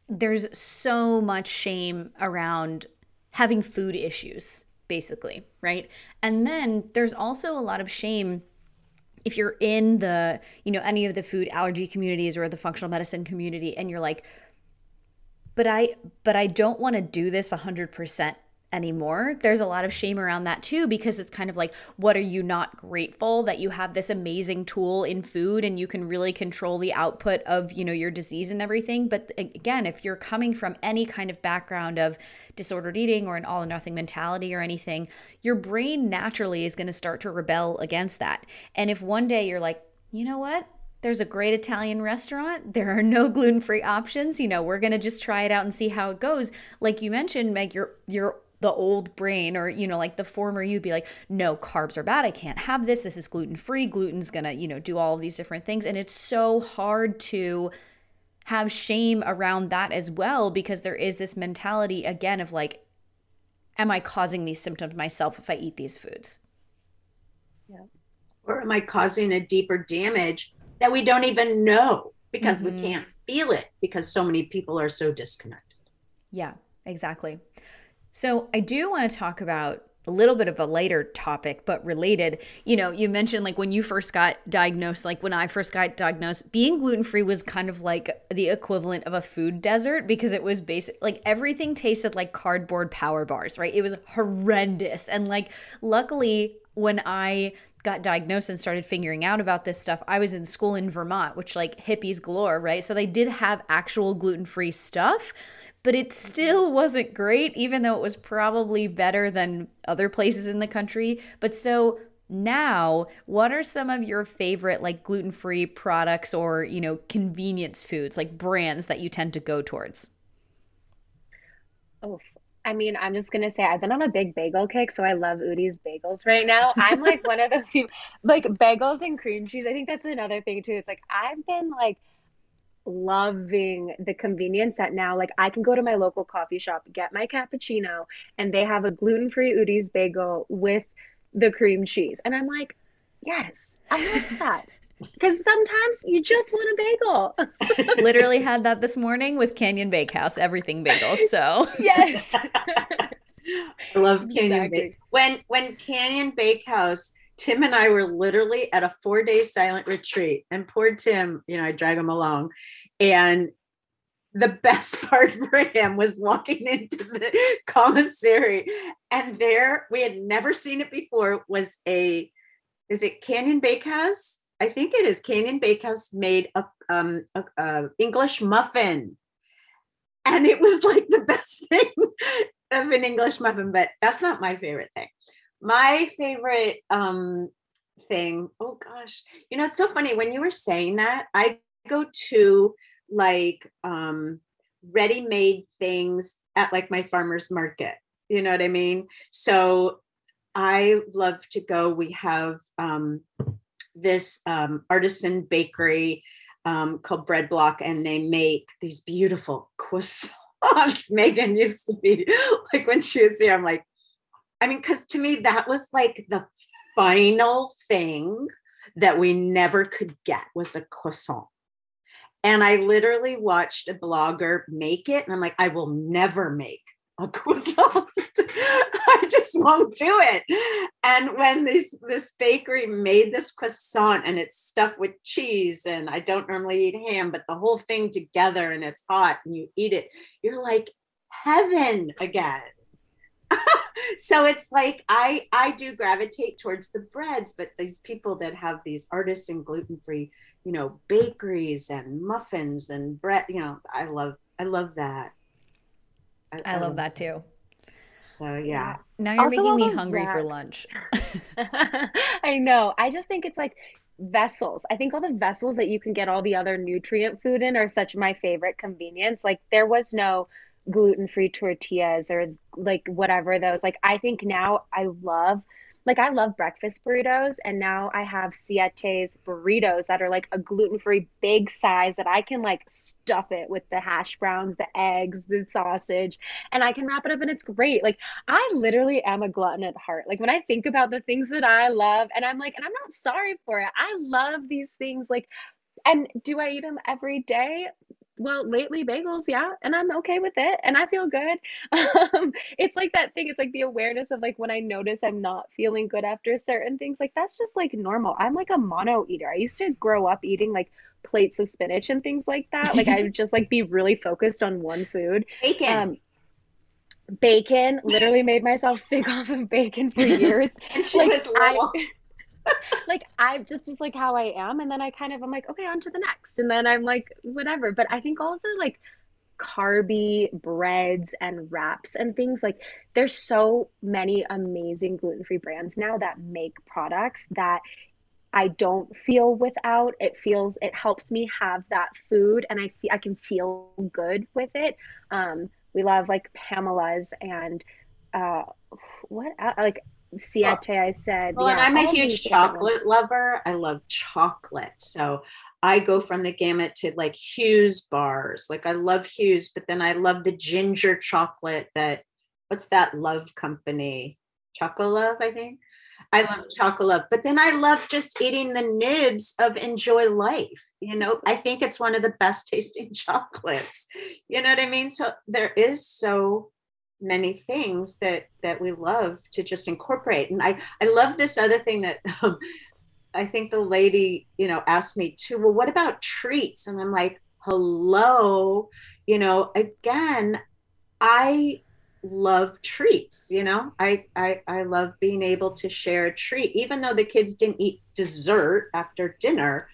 there's 0.08 0.46
so 0.56 1.20
much 1.20 1.48
shame 1.48 2.10
around 2.20 2.86
having 3.30 3.60
food 3.60 3.94
issues, 3.94 4.64
basically, 4.88 5.42
right? 5.60 5.90
And 6.22 6.46
then 6.46 6.88
there's 6.94 7.12
also 7.12 7.58
a 7.58 7.60
lot 7.60 7.80
of 7.80 7.90
shame 7.90 8.42
if 9.24 9.36
you're 9.36 9.56
in 9.60 9.98
the, 9.98 10.40
you 10.64 10.72
know, 10.72 10.80
any 10.82 11.04
of 11.04 11.14
the 11.14 11.22
food 11.22 11.48
allergy 11.48 11.86
communities 11.86 12.38
or 12.38 12.48
the 12.48 12.56
functional 12.56 12.88
medicine 12.88 13.24
community 13.24 13.76
and 13.76 13.90
you're 13.90 14.00
like, 14.00 14.24
but 15.58 15.66
I 15.66 15.96
but 16.22 16.36
I 16.36 16.46
don't 16.46 16.78
want 16.78 16.94
to 16.94 17.02
do 17.02 17.32
this 17.32 17.50
100% 17.50 18.36
anymore. 18.72 19.36
There's 19.40 19.58
a 19.58 19.66
lot 19.66 19.84
of 19.84 19.92
shame 19.92 20.20
around 20.20 20.44
that 20.44 20.62
too 20.62 20.86
because 20.86 21.18
it's 21.18 21.32
kind 21.32 21.50
of 21.50 21.56
like 21.56 21.74
what 21.96 22.16
are 22.16 22.20
you 22.20 22.44
not 22.44 22.76
grateful 22.76 23.42
that 23.42 23.58
you 23.58 23.70
have 23.70 23.92
this 23.92 24.08
amazing 24.08 24.66
tool 24.66 25.02
in 25.02 25.20
food 25.20 25.64
and 25.64 25.76
you 25.76 25.88
can 25.88 26.06
really 26.06 26.32
control 26.32 26.78
the 26.78 26.92
output 26.92 27.42
of, 27.42 27.72
you 27.72 27.84
know, 27.84 27.92
your 27.92 28.12
disease 28.12 28.52
and 28.52 28.62
everything. 28.62 29.08
But 29.08 29.32
again, 29.36 29.84
if 29.84 30.04
you're 30.04 30.14
coming 30.14 30.54
from 30.54 30.76
any 30.80 31.04
kind 31.04 31.28
of 31.28 31.42
background 31.42 31.98
of 31.98 32.16
disordered 32.54 32.96
eating 32.96 33.26
or 33.26 33.36
an 33.36 33.44
all 33.44 33.64
or 33.64 33.66
nothing 33.66 33.96
mentality 33.96 34.54
or 34.54 34.60
anything, 34.60 35.08
your 35.42 35.56
brain 35.56 36.08
naturally 36.08 36.66
is 36.66 36.76
going 36.76 36.86
to 36.86 36.92
start 36.92 37.20
to 37.22 37.32
rebel 37.32 37.78
against 37.78 38.20
that. 38.20 38.46
And 38.76 38.90
if 38.90 39.02
one 39.02 39.26
day 39.26 39.48
you're 39.48 39.58
like, 39.58 39.82
"You 40.12 40.24
know 40.24 40.38
what? 40.38 40.68
There's 41.00 41.20
a 41.20 41.24
great 41.24 41.54
Italian 41.54 42.02
restaurant. 42.02 42.74
There 42.74 42.96
are 42.96 43.02
no 43.02 43.28
gluten-free 43.28 43.82
options. 43.82 44.40
You 44.40 44.48
know, 44.48 44.62
we're 44.62 44.80
going 44.80 44.92
to 44.92 44.98
just 44.98 45.22
try 45.22 45.42
it 45.42 45.52
out 45.52 45.64
and 45.64 45.72
see 45.72 45.88
how 45.88 46.10
it 46.10 46.20
goes. 46.20 46.50
Like 46.80 47.02
you 47.02 47.10
mentioned, 47.10 47.54
Meg, 47.54 47.74
you're 47.74 47.94
you're 48.06 48.36
the 48.60 48.72
old 48.72 49.14
brain 49.14 49.56
or 49.56 49.68
you 49.68 49.86
know 49.86 49.98
like 49.98 50.16
the 50.16 50.24
former 50.24 50.62
you'd 50.62 50.82
be 50.82 50.90
like 50.90 51.06
no 51.28 51.56
carbs 51.56 51.96
are 51.96 52.02
bad 52.02 52.24
i 52.24 52.30
can't 52.32 52.58
have 52.58 52.86
this 52.86 53.02
this 53.02 53.16
is 53.16 53.28
gluten 53.28 53.54
free 53.54 53.86
gluten's 53.86 54.32
gonna 54.32 54.50
you 54.50 54.66
know 54.66 54.80
do 54.80 54.98
all 54.98 55.16
these 55.16 55.36
different 55.36 55.64
things 55.64 55.86
and 55.86 55.96
it's 55.96 56.12
so 56.12 56.60
hard 56.60 57.20
to 57.20 57.70
have 58.46 58.72
shame 58.72 59.22
around 59.26 59.70
that 59.70 59.92
as 59.92 60.10
well 60.10 60.50
because 60.50 60.80
there 60.80 60.96
is 60.96 61.16
this 61.16 61.36
mentality 61.36 62.04
again 62.04 62.40
of 62.40 62.52
like 62.52 62.82
am 63.76 63.90
i 63.92 64.00
causing 64.00 64.44
these 64.44 64.60
symptoms 64.60 64.94
myself 64.94 65.38
if 65.38 65.48
i 65.48 65.54
eat 65.54 65.76
these 65.76 65.96
foods 65.96 66.40
yeah 67.68 67.76
or 68.42 68.60
am 68.60 68.72
i 68.72 68.80
causing 68.80 69.30
a 69.32 69.40
deeper 69.40 69.78
damage 69.78 70.52
that 70.78 70.92
we 70.92 71.02
don't 71.02 71.24
even 71.24 71.64
know 71.64 72.12
because 72.30 72.60
mm-hmm. 72.60 72.76
we 72.76 72.82
can't 72.82 73.06
feel 73.26 73.50
it 73.50 73.66
because 73.80 74.10
so 74.10 74.24
many 74.24 74.44
people 74.44 74.80
are 74.80 74.88
so 74.88 75.12
disconnected 75.12 75.78
yeah 76.30 76.52
exactly 76.86 77.38
so 78.12 78.48
I 78.52 78.58
do 78.58 78.90
want 78.90 79.08
to 79.08 79.16
talk 79.16 79.40
about 79.40 79.84
a 80.08 80.10
little 80.10 80.34
bit 80.34 80.48
of 80.48 80.58
a 80.58 80.66
later 80.66 81.04
topic, 81.04 81.64
but 81.66 81.84
related. 81.84 82.38
You 82.64 82.76
know, 82.76 82.90
you 82.90 83.08
mentioned 83.08 83.44
like 83.44 83.58
when 83.58 83.70
you 83.70 83.82
first 83.82 84.12
got 84.12 84.38
diagnosed, 84.48 85.04
like 85.04 85.22
when 85.22 85.34
I 85.34 85.46
first 85.46 85.72
got 85.72 85.96
diagnosed, 85.96 86.50
being 86.50 86.78
gluten 86.78 87.04
free 87.04 87.22
was 87.22 87.42
kind 87.42 87.68
of 87.68 87.82
like 87.82 88.10
the 88.34 88.48
equivalent 88.48 89.04
of 89.04 89.12
a 89.12 89.20
food 89.20 89.60
desert 89.60 90.06
because 90.06 90.32
it 90.32 90.42
was 90.42 90.60
basic, 90.60 90.96
like 91.02 91.20
everything 91.26 91.74
tasted 91.74 92.14
like 92.14 92.32
cardboard 92.32 92.90
power 92.90 93.24
bars, 93.24 93.58
right? 93.58 93.72
It 93.72 93.82
was 93.82 93.94
horrendous. 94.06 95.08
And 95.08 95.28
like, 95.28 95.52
luckily, 95.82 96.56
when 96.78 97.02
I 97.04 97.52
got 97.82 98.02
diagnosed 98.02 98.48
and 98.48 98.58
started 98.58 98.84
figuring 98.84 99.24
out 99.24 99.40
about 99.40 99.64
this 99.64 99.80
stuff, 99.80 100.02
I 100.08 100.18
was 100.18 100.34
in 100.34 100.44
school 100.44 100.74
in 100.74 100.90
Vermont, 100.90 101.36
which 101.36 101.56
like 101.56 101.84
hippies 101.84 102.20
galore, 102.20 102.60
right? 102.60 102.82
So 102.82 102.94
they 102.94 103.06
did 103.06 103.28
have 103.28 103.62
actual 103.68 104.14
gluten 104.14 104.44
free 104.44 104.70
stuff 104.70 105.32
but 105.82 105.94
it 105.94 106.12
still 106.12 106.72
wasn't 106.72 107.14
great, 107.14 107.56
even 107.56 107.82
though 107.82 107.94
it 107.94 108.02
was 108.02 108.16
probably 108.16 108.86
better 108.88 109.30
than 109.30 109.68
other 109.86 110.08
places 110.08 110.48
in 110.48 110.58
the 110.58 110.66
country. 110.66 111.20
But 111.40 111.54
so 111.54 111.98
now, 112.28 113.06
what 113.26 113.52
are 113.52 113.62
some 113.62 113.88
of 113.88 114.02
your 114.02 114.24
favorite 114.24 114.82
like 114.82 115.02
gluten-free 115.02 115.66
products 115.66 116.34
or, 116.34 116.64
you 116.64 116.80
know, 116.80 116.98
convenience 117.08 117.82
foods, 117.82 118.16
like 118.16 118.36
brands 118.36 118.86
that 118.86 119.00
you 119.00 119.08
tend 119.08 119.32
to 119.34 119.40
go 119.40 119.62
towards? 119.62 120.10
Oh, 122.02 122.20
I 122.68 122.74
mean, 122.74 122.98
I'm 123.00 123.14
just 123.14 123.30
gonna 123.30 123.50
say 123.50 123.64
I've 123.64 123.80
been 123.80 123.92
on 123.92 124.02
a 124.02 124.10
big 124.10 124.34
bagel 124.34 124.68
kick, 124.68 124.94
so 124.94 125.02
I 125.02 125.14
love 125.14 125.38
Udi's 125.38 125.78
bagels 125.78 126.26
right 126.26 126.46
now. 126.46 126.74
I'm 126.76 127.00
like 127.00 127.26
one 127.26 127.40
of 127.40 127.50
those 127.50 127.66
people, 127.70 127.90
like 128.22 128.44
bagels 128.44 129.00
and 129.00 129.18
cream 129.18 129.46
cheese. 129.46 129.66
I 129.66 129.72
think 129.72 129.88
that's 129.88 130.04
another 130.04 130.42
thing 130.42 130.62
too. 130.62 130.74
It's 130.74 130.86
like 130.86 131.00
I've 131.08 131.46
been 131.46 131.70
like 131.70 131.96
loving 132.84 133.94
the 133.98 134.12
convenience 134.12 134.74
that 134.76 134.92
now 134.92 135.16
like 135.16 135.30
I 135.38 135.48
can 135.48 135.62
go 135.62 135.74
to 135.74 135.80
my 135.82 135.94
local 135.94 136.24
coffee 136.24 136.58
shop, 136.58 136.82
get 136.92 137.10
my 137.10 137.26
cappuccino, 137.26 138.04
and 138.36 138.52
they 138.52 138.64
have 138.66 138.84
a 138.84 138.90
gluten-free 138.90 139.54
Udi's 139.54 139.88
bagel 139.88 140.44
with 140.50 140.84
the 141.32 141.50
cream 141.50 141.86
cheese. 141.86 142.20
And 142.22 142.34
I'm 142.34 142.46
like, 142.46 142.76
yes, 143.24 143.78
I 143.90 143.96
love 144.12 144.38
that. 144.40 144.66
Because 145.00 145.42
sometimes 145.42 145.96
you 146.04 146.22
just 146.22 146.52
want 146.52 146.68
a 146.72 147.46
bagel. 147.76 147.94
Literally 148.02 148.40
had 148.40 148.64
that 148.64 148.80
this 148.80 148.96
morning 148.96 149.36
with 149.36 149.54
Canyon 149.54 149.90
Bakehouse, 149.90 150.38
everything 150.38 150.84
bagels. 150.84 151.18
So 151.28 151.68
yes. 151.78 152.34
I 153.94 153.98
love 153.98 154.26
Canyon 154.28 154.52
exactly. 154.52 154.80
Bake. 154.80 154.96
When 155.10 155.40
when 155.46 155.76
Canyon 155.76 156.32
Bakehouse 156.36 157.14
Tim 157.36 157.62
and 157.62 157.74
I 157.74 157.88
were 157.88 158.12
literally 158.12 158.70
at 158.72 158.82
a 158.82 158.88
four 158.88 159.22
day 159.22 159.42
silent 159.44 159.86
retreat, 159.86 160.44
and 160.50 160.66
poor 160.66 160.94
Tim, 160.96 161.42
you 161.46 161.56
know, 161.56 161.64
I 161.64 161.72
drag 161.72 161.96
him 161.96 162.08
along. 162.08 162.50
And 162.98 163.50
the 164.34 164.48
best 164.48 165.00
part 165.02 165.32
for 165.32 165.58
him 165.58 165.96
was 165.96 166.18
walking 166.18 166.66
into 166.66 166.96
the 166.96 167.32
commissary, 167.66 168.66
and 169.10 169.38
there 169.38 169.86
we 169.90 170.02
had 170.02 170.18
never 170.18 170.52
seen 170.52 170.80
it 170.80 170.90
before 170.90 171.44
was 171.48 171.78
a 171.86 172.30
is 172.88 173.02
it 173.02 173.22
Canyon 173.22 173.60
Bakehouse? 173.60 174.40
I 174.60 174.68
think 174.68 174.94
it 174.94 175.04
is 175.06 175.20
Canyon 175.20 175.58
Bakehouse 175.58 176.12
made 176.12 176.48
a, 176.54 176.64
um, 176.88 177.24
a, 177.34 177.44
a 177.56 177.88
English 177.98 178.40
muffin. 178.40 179.16
And 180.24 180.46
it 180.46 180.60
was 180.60 180.82
like 180.84 181.06
the 181.08 181.20
best 181.26 181.68
thing 181.68 181.90
of 182.70 182.90
an 182.90 183.04
English 183.04 183.40
muffin, 183.40 183.72
but 183.72 183.90
that's 184.00 184.20
not 184.20 184.40
my 184.40 184.56
favorite 184.56 184.90
thing 184.94 185.08
my 185.60 186.08
favorite 186.16 186.78
um 186.90 187.48
thing 188.08 188.48
oh 188.60 188.78
gosh 188.82 189.22
you 189.50 189.58
know 189.58 189.64
it's 189.64 189.76
so 189.76 189.88
funny 189.88 190.14
when 190.14 190.32
you 190.32 190.40
were 190.40 190.50
saying 190.50 190.96
that 190.96 191.26
i 191.34 191.58
go 191.88 192.04
to 192.28 192.74
like 193.10 193.70
um 193.84 194.40
ready-made 194.92 195.64
things 195.78 196.36
at 196.54 196.72
like 196.72 196.90
my 196.90 197.02
farmers 197.02 197.50
market 197.50 197.94
you 198.28 198.40
know 198.40 198.52
what 198.52 198.62
i 198.62 198.68
mean 198.68 199.06
so 199.30 199.98
i 200.54 201.00
love 201.12 201.40
to 201.50 201.60
go 201.60 201.88
we 201.88 202.12
have 202.12 202.60
um 202.78 203.20
this 204.00 204.40
um 204.46 204.84
artisan 204.90 205.42
bakery 205.42 206.24
um 206.64 206.98
called 206.98 207.26
Bread 207.26 207.48
Bloc 207.48 207.80
and 207.82 208.04
they 208.04 208.20
make 208.20 208.68
these 208.80 209.00
beautiful 209.00 209.70
croissants 209.80 210.30
megan 211.10 211.56
used 211.56 211.86
to 211.86 211.94
be 212.02 212.26
like 212.72 212.86
when 212.86 213.00
she 213.00 213.24
was 213.24 213.38
here 213.38 213.54
i'm 213.54 213.64
like 213.64 213.84
I 214.60 214.66
mean, 214.66 214.78
because 214.78 215.06
to 215.06 215.18
me, 215.18 215.36
that 215.36 215.68
was 215.68 215.88
like 215.92 216.26
the 216.28 216.46
final 216.94 217.72
thing 217.86 218.48
that 218.96 219.18
we 219.18 219.32
never 219.32 219.84
could 219.84 220.16
get 220.24 220.44
was 220.54 220.74
a 220.74 220.80
croissant. 220.80 221.46
And 222.42 222.62
I 222.62 222.76
literally 222.76 223.36
watched 223.36 223.88
a 223.88 223.94
blogger 223.94 224.62
make 224.68 225.08
it, 225.08 225.24
and 225.24 225.34
I'm 225.34 225.40
like, 225.40 225.54
I 225.58 225.68
will 225.68 225.88
never 225.88 226.50
make 226.50 226.82
croissant. 227.26 228.06
I 228.18 229.26
just 229.28 229.50
won't 229.54 229.96
do 229.96 230.20
it. 230.22 230.44
And 231.02 231.36
when 231.36 231.64
this 231.64 231.94
this 232.08 232.32
bakery 232.38 232.86
made 232.86 233.34
this 233.34 233.50
croissant 233.50 234.24
and 234.26 234.38
it's 234.38 234.56
stuffed 234.56 234.98
with 234.98 235.22
cheese, 235.24 235.86
and 235.86 236.08
I 236.08 236.20
don't 236.20 236.48
normally 236.48 236.88
eat 236.88 237.12
ham, 237.12 237.30
but 237.30 237.44
the 237.48 237.56
whole 237.56 237.78
thing 237.78 238.10
together 238.10 238.70
and 238.70 238.84
it's 238.84 239.04
hot 239.10 239.38
and 239.44 239.56
you 239.56 239.68
eat 239.76 239.92
it, 239.92 240.08
you're 240.42 240.62
like 240.62 240.90
heaven 241.30 242.12
again. 242.20 242.62
so 244.18 244.44
it's 244.44 244.70
like 244.70 245.04
I 245.08 245.46
I 245.52 245.72
do 245.72 245.96
gravitate 245.96 246.58
towards 246.58 246.90
the 246.90 247.00
breads, 247.12 247.54
but 247.56 247.70
these 247.78 248.00
people 248.00 248.36
that 248.36 248.54
have 248.54 248.80
these 248.84 249.06
artisan 249.10 249.62
gluten 249.62 249.98
free, 250.04 250.30
you 250.64 250.72
know, 250.72 251.00
bakeries 251.08 251.90
and 251.90 252.22
muffins 252.22 252.90
and 252.90 253.20
bread, 253.20 253.46
you 253.48 253.60
know, 253.60 253.78
I 253.92 254.04
love 254.04 254.34
I 254.58 254.64
love 254.64 254.90
that. 254.96 255.32
I, 256.52 256.62
I 256.64 256.76
love 256.78 256.90
um, 256.90 256.96
that 256.96 257.16
too. 257.16 257.42
So 258.18 258.56
yeah. 258.56 258.96
Now 259.18 259.34
you're 259.34 259.44
Also, 259.44 259.62
making 259.62 259.76
me 259.76 259.88
hungry 259.88 260.26
for 260.26 260.42
lunch. 260.42 260.86
I 261.56 262.58
know. 262.58 262.94
I 262.98 263.10
just 263.10 263.28
think 263.28 263.44
it's 263.44 263.58
like 263.58 263.76
vessels. 264.18 264.84
I 264.90 264.96
think 264.96 265.14
all 265.14 265.20
the 265.20 265.32
vessels 265.32 265.76
that 265.76 265.88
you 265.88 266.00
can 266.00 266.12
get 266.12 266.28
all 266.28 266.42
the 266.42 266.56
other 266.56 266.76
nutrient 266.76 267.42
food 267.42 267.62
in 267.62 267.76
are 267.76 267.88
such 267.88 268.16
my 268.16 268.34
favorite 268.34 268.78
convenience. 268.78 269.44
Like 269.44 269.60
there 269.70 269.86
was 269.86 270.12
no 270.12 270.48
gluten-free 270.90 271.50
tortillas 271.50 272.30
or 272.30 272.46
like 272.76 273.02
whatever 273.08 273.58
those. 273.58 273.82
Like 273.82 273.98
I 274.02 274.18
think 274.18 274.42
now 274.42 274.84
I 274.92 275.08
love 275.22 275.62
like 276.08 276.18
I 276.18 276.30
love 276.30 276.56
breakfast 276.56 277.04
burritos 277.04 277.58
and 277.64 277.78
now 277.78 278.10
I 278.14 278.24
have 278.24 278.52
Siete's 278.52 279.36
burritos 279.46 280.06
that 280.06 280.22
are 280.22 280.30
like 280.30 280.48
a 280.52 280.58
gluten-free 280.58 281.28
big 281.42 281.70
size 281.70 282.14
that 282.16 282.26
I 282.26 282.42
can 282.42 282.62
like 282.62 282.82
stuff 282.88 283.52
it 283.52 283.70
with 283.70 283.82
the 283.90 284.00
hash 284.00 284.38
browns, 284.38 284.74
the 284.76 284.86
eggs, 284.96 285.44
the 285.44 285.66
sausage, 285.70 286.38
and 286.72 286.82
I 286.82 286.92
can 286.94 287.06
wrap 287.06 287.26
it 287.26 287.32
up 287.32 287.42
and 287.42 287.50
it's 287.50 287.62
great. 287.62 288.02
Like 288.02 288.18
I 288.48 288.70
literally 288.74 289.22
am 289.22 289.42
a 289.42 289.50
glutton 289.50 289.84
at 289.84 289.96
heart. 289.96 290.24
Like 290.26 290.40
when 290.40 290.50
I 290.50 290.62
think 290.62 290.86
about 290.86 291.10
the 291.10 291.20
things 291.20 291.50
that 291.50 291.64
I 291.64 291.88
love, 291.88 292.28
and 292.34 292.44
I'm 292.44 292.58
like, 292.58 292.74
and 292.76 292.86
I'm 292.86 292.92
not 293.02 293.12
sorry 293.12 293.56
for 293.66 293.78
it. 293.80 293.88
I 293.96 294.16
love 294.20 294.62
these 294.68 294.94
things. 294.94 295.26
Like, 295.28 295.48
and 296.06 296.28
do 296.42 296.58
I 296.58 296.70
eat 296.70 296.82
them 296.82 296.98
every 297.06 297.42
day? 297.42 297.88
Well, 298.38 298.68
lately 298.68 299.04
bagels, 299.04 299.44
yeah, 299.48 299.72
and 299.82 299.94
I'm 299.96 300.16
okay 300.18 300.38
with 300.38 300.52
it, 300.56 300.80
and 300.84 300.96
I 300.96 301.06
feel 301.06 301.28
good. 301.28 301.58
Um, 302.34 302.52
it's 302.78 302.96
like 302.96 303.12
that 303.12 303.34
thing. 303.34 303.48
It's 303.48 303.58
like 303.58 303.72
the 303.72 303.82
awareness 303.82 304.30
of 304.30 304.40
like 304.40 304.58
when 304.58 304.70
I 304.70 304.80
notice 304.80 305.22
I'm 305.24 305.40
not 305.40 305.66
feeling 305.76 306.08
good 306.08 306.24
after 306.24 306.56
certain 306.58 306.98
things. 306.98 307.16
Like 307.18 307.32
that's 307.34 307.56
just 307.58 307.74
like 307.76 307.92
normal. 307.94 308.36
I'm 308.38 308.54
like 308.54 308.70
a 308.70 308.78
mono 308.78 309.24
eater. 309.28 309.48
I 309.50 309.54
used 309.56 309.78
to 309.78 309.90
grow 309.94 310.26
up 310.26 310.44
eating 310.44 310.72
like 310.72 310.90
plates 311.22 311.58
of 311.58 311.68
spinach 311.68 312.10
and 312.10 312.22
things 312.22 312.46
like 312.46 312.68
that. 312.72 312.94
Like 312.96 313.08
I 313.08 313.22
would 313.22 313.34
just 313.34 313.52
like 313.52 313.68
be 313.68 313.82
really 313.82 314.14
focused 314.14 314.62
on 314.62 314.82
one 314.82 315.04
food. 315.04 315.46
Bacon. 315.62 315.98
Um, 315.98 316.16
bacon, 317.40 318.00
literally 318.04 318.42
made 318.42 318.62
myself 318.62 319.00
sick 319.04 319.28
off 319.28 319.50
of 319.50 319.68
bacon 319.68 320.10
for 320.10 320.22
years. 320.22 320.70
and 320.94 321.04
she 321.04 321.18
like, 321.18 321.30
was 321.32 321.48
I- 321.56 321.70
little. 321.72 321.92
like 323.08 323.24
I 323.38 323.58
just 323.58 323.88
is 323.88 324.00
like 324.00 324.14
how 324.14 324.36
I 324.36 324.54
am, 324.56 324.80
and 324.80 324.90
then 324.90 325.00
I 325.00 325.10
kind 325.10 325.32
of 325.32 325.42
I'm 325.42 325.50
like 325.50 325.68
okay, 325.70 325.86
on 325.86 326.00
to 326.00 326.10
the 326.10 326.18
next, 326.18 326.58
and 326.58 326.70
then 326.70 326.86
I'm 326.86 327.02
like 327.02 327.32
whatever. 327.42 327.92
But 327.92 328.06
I 328.10 328.20
think 328.20 328.40
all 328.40 328.54
of 328.54 328.62
the 328.62 328.76
like 328.78 329.00
carby 329.58 330.52
breads 330.52 331.34
and 331.40 331.70
wraps 331.70 332.14
and 332.14 332.36
things 332.36 332.62
like 332.62 332.80
there's 333.14 333.36
so 333.36 333.88
many 334.00 334.46
amazing 334.48 335.16
gluten-free 335.16 335.56
brands 335.56 335.98
now 335.98 336.16
that 336.16 336.38
make 336.38 336.74
products 336.86 337.44
that 337.50 337.80
I 338.52 338.68
don't 338.68 339.14
feel 339.16 339.54
without. 339.54 340.14
It 340.20 340.36
feels 340.38 340.78
it 340.80 340.94
helps 340.94 341.30
me 341.30 341.50
have 341.60 341.82
that 341.90 342.10
food 342.28 342.66
and 342.70 342.80
I 342.80 342.88
feel 343.00 343.10
I 343.12 343.18
can 343.18 343.36
feel 343.36 343.90
good 344.12 344.46
with 344.54 344.70
it. 344.74 344.96
Um, 345.30 345.68
we 345.92 346.02
love 346.02 346.28
like 346.28 346.52
Pamela's 346.54 347.34
and 347.40 347.84
uh, 348.32 348.62
what 349.28 349.52
uh, 349.58 349.72
like 349.76 350.02
Siete. 350.40 350.90
Oh. 350.90 350.98
I 350.98 351.10
said, 351.10 351.56
Well, 351.56 351.68
and 351.68 351.80
I'm 351.80 351.96
a 351.96 352.10
huge 352.10 352.42
chocolate 352.42 353.06
lover. 353.06 353.62
I 353.64 353.74
love 353.74 354.00
chocolate. 354.08 354.92
So 354.98 355.42
I 355.82 356.00
go 356.00 356.20
from 356.20 356.42
the 356.42 356.52
gamut 356.52 356.94
to 356.96 357.12
like 357.16 357.36
Hu's 357.36 358.02
bars. 358.02 358.66
Like 358.68 358.86
I 358.86 358.92
love 358.92 359.26
Hu's, 359.26 359.70
but 359.70 359.84
then 359.86 360.02
I 360.02 360.12
love 360.12 360.44
the 360.44 360.56
ginger 360.56 361.16
chocolate 361.16 361.88
that 361.94 362.22
what's 362.68 362.88
that 362.88 363.14
love 363.14 363.54
company? 363.54 364.38
Chocolove, 364.80 365.40
I 365.40 365.52
think. 365.52 365.80
I 366.32 366.42
love 366.42 366.66
chocolate, 366.68 367.24
but 367.30 367.42
then 367.42 367.58
I 367.58 367.70
love 367.70 368.06
just 368.10 368.40
eating 368.40 368.72
the 368.74 368.82
nibs 368.82 369.54
of 369.58 369.76
enjoy 369.76 370.28
life. 370.28 370.92
You 371.00 371.16
know, 371.16 371.40
I 371.46 371.56
think 371.56 371.80
it's 371.80 371.98
one 371.98 372.14
of 372.14 372.22
the 372.22 372.34
best 372.38 372.68
tasting 372.68 373.10
chocolates. 373.14 374.06
You 374.48 374.60
know 374.62 374.68
what 374.70 374.80
I 374.80 374.86
mean? 374.86 375.10
So 375.10 375.30
there 375.46 375.70
is 375.70 376.06
so 376.06 376.70
many 377.20 377.54
things 377.54 378.16
that 378.16 378.48
that 378.62 378.80
we 378.80 378.92
love 378.92 379.38
to 379.52 379.62
just 379.62 379.88
incorporate. 379.88 380.50
And 380.50 380.62
I 380.62 380.78
I 381.00 381.06
love 381.06 381.36
this 381.36 381.58
other 381.58 381.78
thing 381.78 382.02
that 382.02 382.18
um, 382.42 382.58
I 383.34 383.46
think 383.46 383.70
the 383.70 383.80
lady, 383.80 384.46
you 384.56 384.68
know, 384.68 384.82
asked 384.86 385.16
me 385.16 385.36
too. 385.38 385.58
Well, 385.58 385.72
what 385.72 385.88
about 385.88 386.22
treats? 386.22 386.86
And 386.86 387.00
I'm 387.00 387.12
like, 387.12 387.40
hello, 387.58 388.88
you 389.26 389.38
know, 389.38 389.70
again, 389.74 390.60
I 391.20 391.82
love 392.22 392.82
treats 392.82 393.46
you 393.48 393.62
know 393.62 393.92
I, 393.98 394.24
I 394.34 394.60
i 394.66 394.82
love 394.82 395.12
being 395.20 395.42
able 395.42 395.72
to 395.74 395.88
share 395.88 396.26
a 396.26 396.34
treat 396.34 396.74
even 396.74 397.00
though 397.00 397.14
the 397.14 397.24
kids 397.24 397.54
didn't 397.54 397.80
eat 397.80 398.02
dessert 398.14 398.90
after 398.92 399.36
dinner 399.40 399.88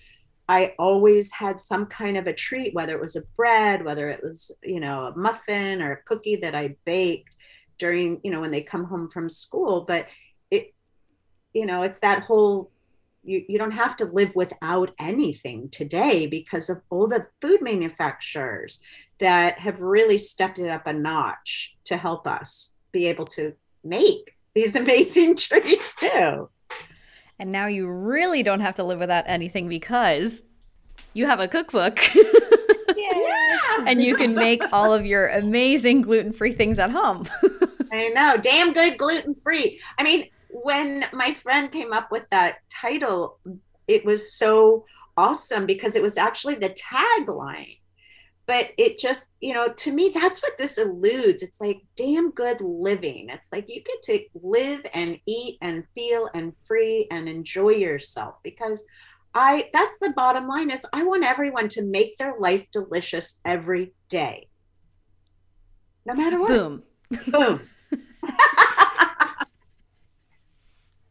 i 0.48 0.72
always 0.78 1.32
had 1.32 1.58
some 1.58 1.86
kind 1.86 2.16
of 2.16 2.26
a 2.26 2.32
treat 2.32 2.74
whether 2.74 2.94
it 2.94 3.00
was 3.00 3.16
a 3.16 3.24
bread 3.36 3.84
whether 3.84 4.08
it 4.08 4.20
was 4.22 4.50
you 4.62 4.80
know 4.80 5.06
a 5.06 5.16
muffin 5.16 5.82
or 5.82 5.92
a 5.92 6.02
cookie 6.02 6.36
that 6.36 6.54
i 6.54 6.74
baked 6.84 7.36
during 7.78 8.20
you 8.22 8.30
know 8.30 8.40
when 8.40 8.50
they 8.50 8.62
come 8.62 8.84
home 8.84 9.08
from 9.08 9.28
school 9.28 9.84
but 9.86 10.06
it 10.50 10.74
you 11.52 11.66
know 11.66 11.82
it's 11.82 11.98
that 11.98 12.22
whole 12.22 12.70
you, 13.24 13.44
you 13.48 13.58
don't 13.58 13.72
have 13.72 13.96
to 13.96 14.04
live 14.04 14.34
without 14.34 14.94
anything 14.98 15.68
today 15.70 16.26
because 16.26 16.68
of 16.68 16.80
all 16.90 17.06
the 17.06 17.26
food 17.40 17.62
manufacturers 17.62 18.80
that 19.18 19.58
have 19.58 19.80
really 19.80 20.18
stepped 20.18 20.58
it 20.58 20.68
up 20.68 20.86
a 20.86 20.92
notch 20.92 21.74
to 21.84 21.96
help 21.96 22.26
us 22.26 22.74
be 22.92 23.06
able 23.06 23.26
to 23.26 23.52
make 23.82 24.36
these 24.54 24.76
amazing 24.82 25.36
treats 25.36 25.94
too. 25.96 26.48
And 27.38 27.50
now 27.50 27.66
you 27.66 27.88
really 27.88 28.42
don't 28.42 28.60
have 28.60 28.76
to 28.76 28.84
live 28.84 29.00
without 29.00 29.24
anything 29.26 29.68
because 29.68 30.42
you 31.14 31.26
have 31.26 31.40
a 31.40 31.48
cookbook 31.48 31.98
Yeah. 32.96 33.84
and 33.86 34.02
you 34.02 34.14
can 34.16 34.34
make 34.34 34.62
all 34.72 34.92
of 34.92 35.04
your 35.04 35.28
amazing 35.28 36.02
gluten 36.02 36.32
free 36.32 36.52
things 36.52 36.78
at 36.78 36.90
home. 36.90 37.26
I 37.92 38.08
know, 38.08 38.36
damn 38.36 38.72
good 38.72 38.98
gluten 38.98 39.34
free. 39.34 39.80
I 39.98 40.02
mean, 40.02 40.28
when 40.50 41.06
my 41.12 41.34
friend 41.34 41.70
came 41.70 41.92
up 41.92 42.10
with 42.10 42.24
that 42.30 42.58
title, 42.70 43.38
it 43.88 44.04
was 44.04 44.32
so 44.32 44.84
awesome 45.16 45.66
because 45.66 45.96
it 45.96 46.02
was 46.02 46.16
actually 46.16 46.54
the 46.56 46.70
tagline. 46.70 47.78
But 48.46 48.70
it 48.76 48.98
just, 48.98 49.30
you 49.40 49.54
know, 49.54 49.68
to 49.68 49.92
me, 49.92 50.10
that's 50.12 50.42
what 50.42 50.58
this 50.58 50.76
alludes. 50.76 51.42
It's 51.42 51.60
like 51.60 51.82
damn 51.96 52.30
good 52.30 52.60
living. 52.60 53.28
It's 53.30 53.48
like 53.50 53.66
you 53.68 53.82
get 53.82 54.02
to 54.02 54.20
live 54.34 54.84
and 54.92 55.18
eat 55.26 55.58
and 55.62 55.84
feel 55.94 56.28
and 56.34 56.52
free 56.66 57.06
and 57.10 57.28
enjoy 57.28 57.70
yourself 57.70 58.34
because 58.42 58.84
I 59.34 59.70
that's 59.72 59.98
the 60.00 60.10
bottom 60.10 60.46
line 60.46 60.70
is 60.70 60.84
I 60.92 61.04
want 61.04 61.24
everyone 61.24 61.68
to 61.70 61.82
make 61.82 62.18
their 62.18 62.34
life 62.38 62.66
delicious 62.70 63.40
every 63.44 63.94
day. 64.08 64.48
No 66.04 66.14
matter 66.14 66.38
what. 66.38 66.48
Boom. 66.48 66.82
Boom. 67.28 67.60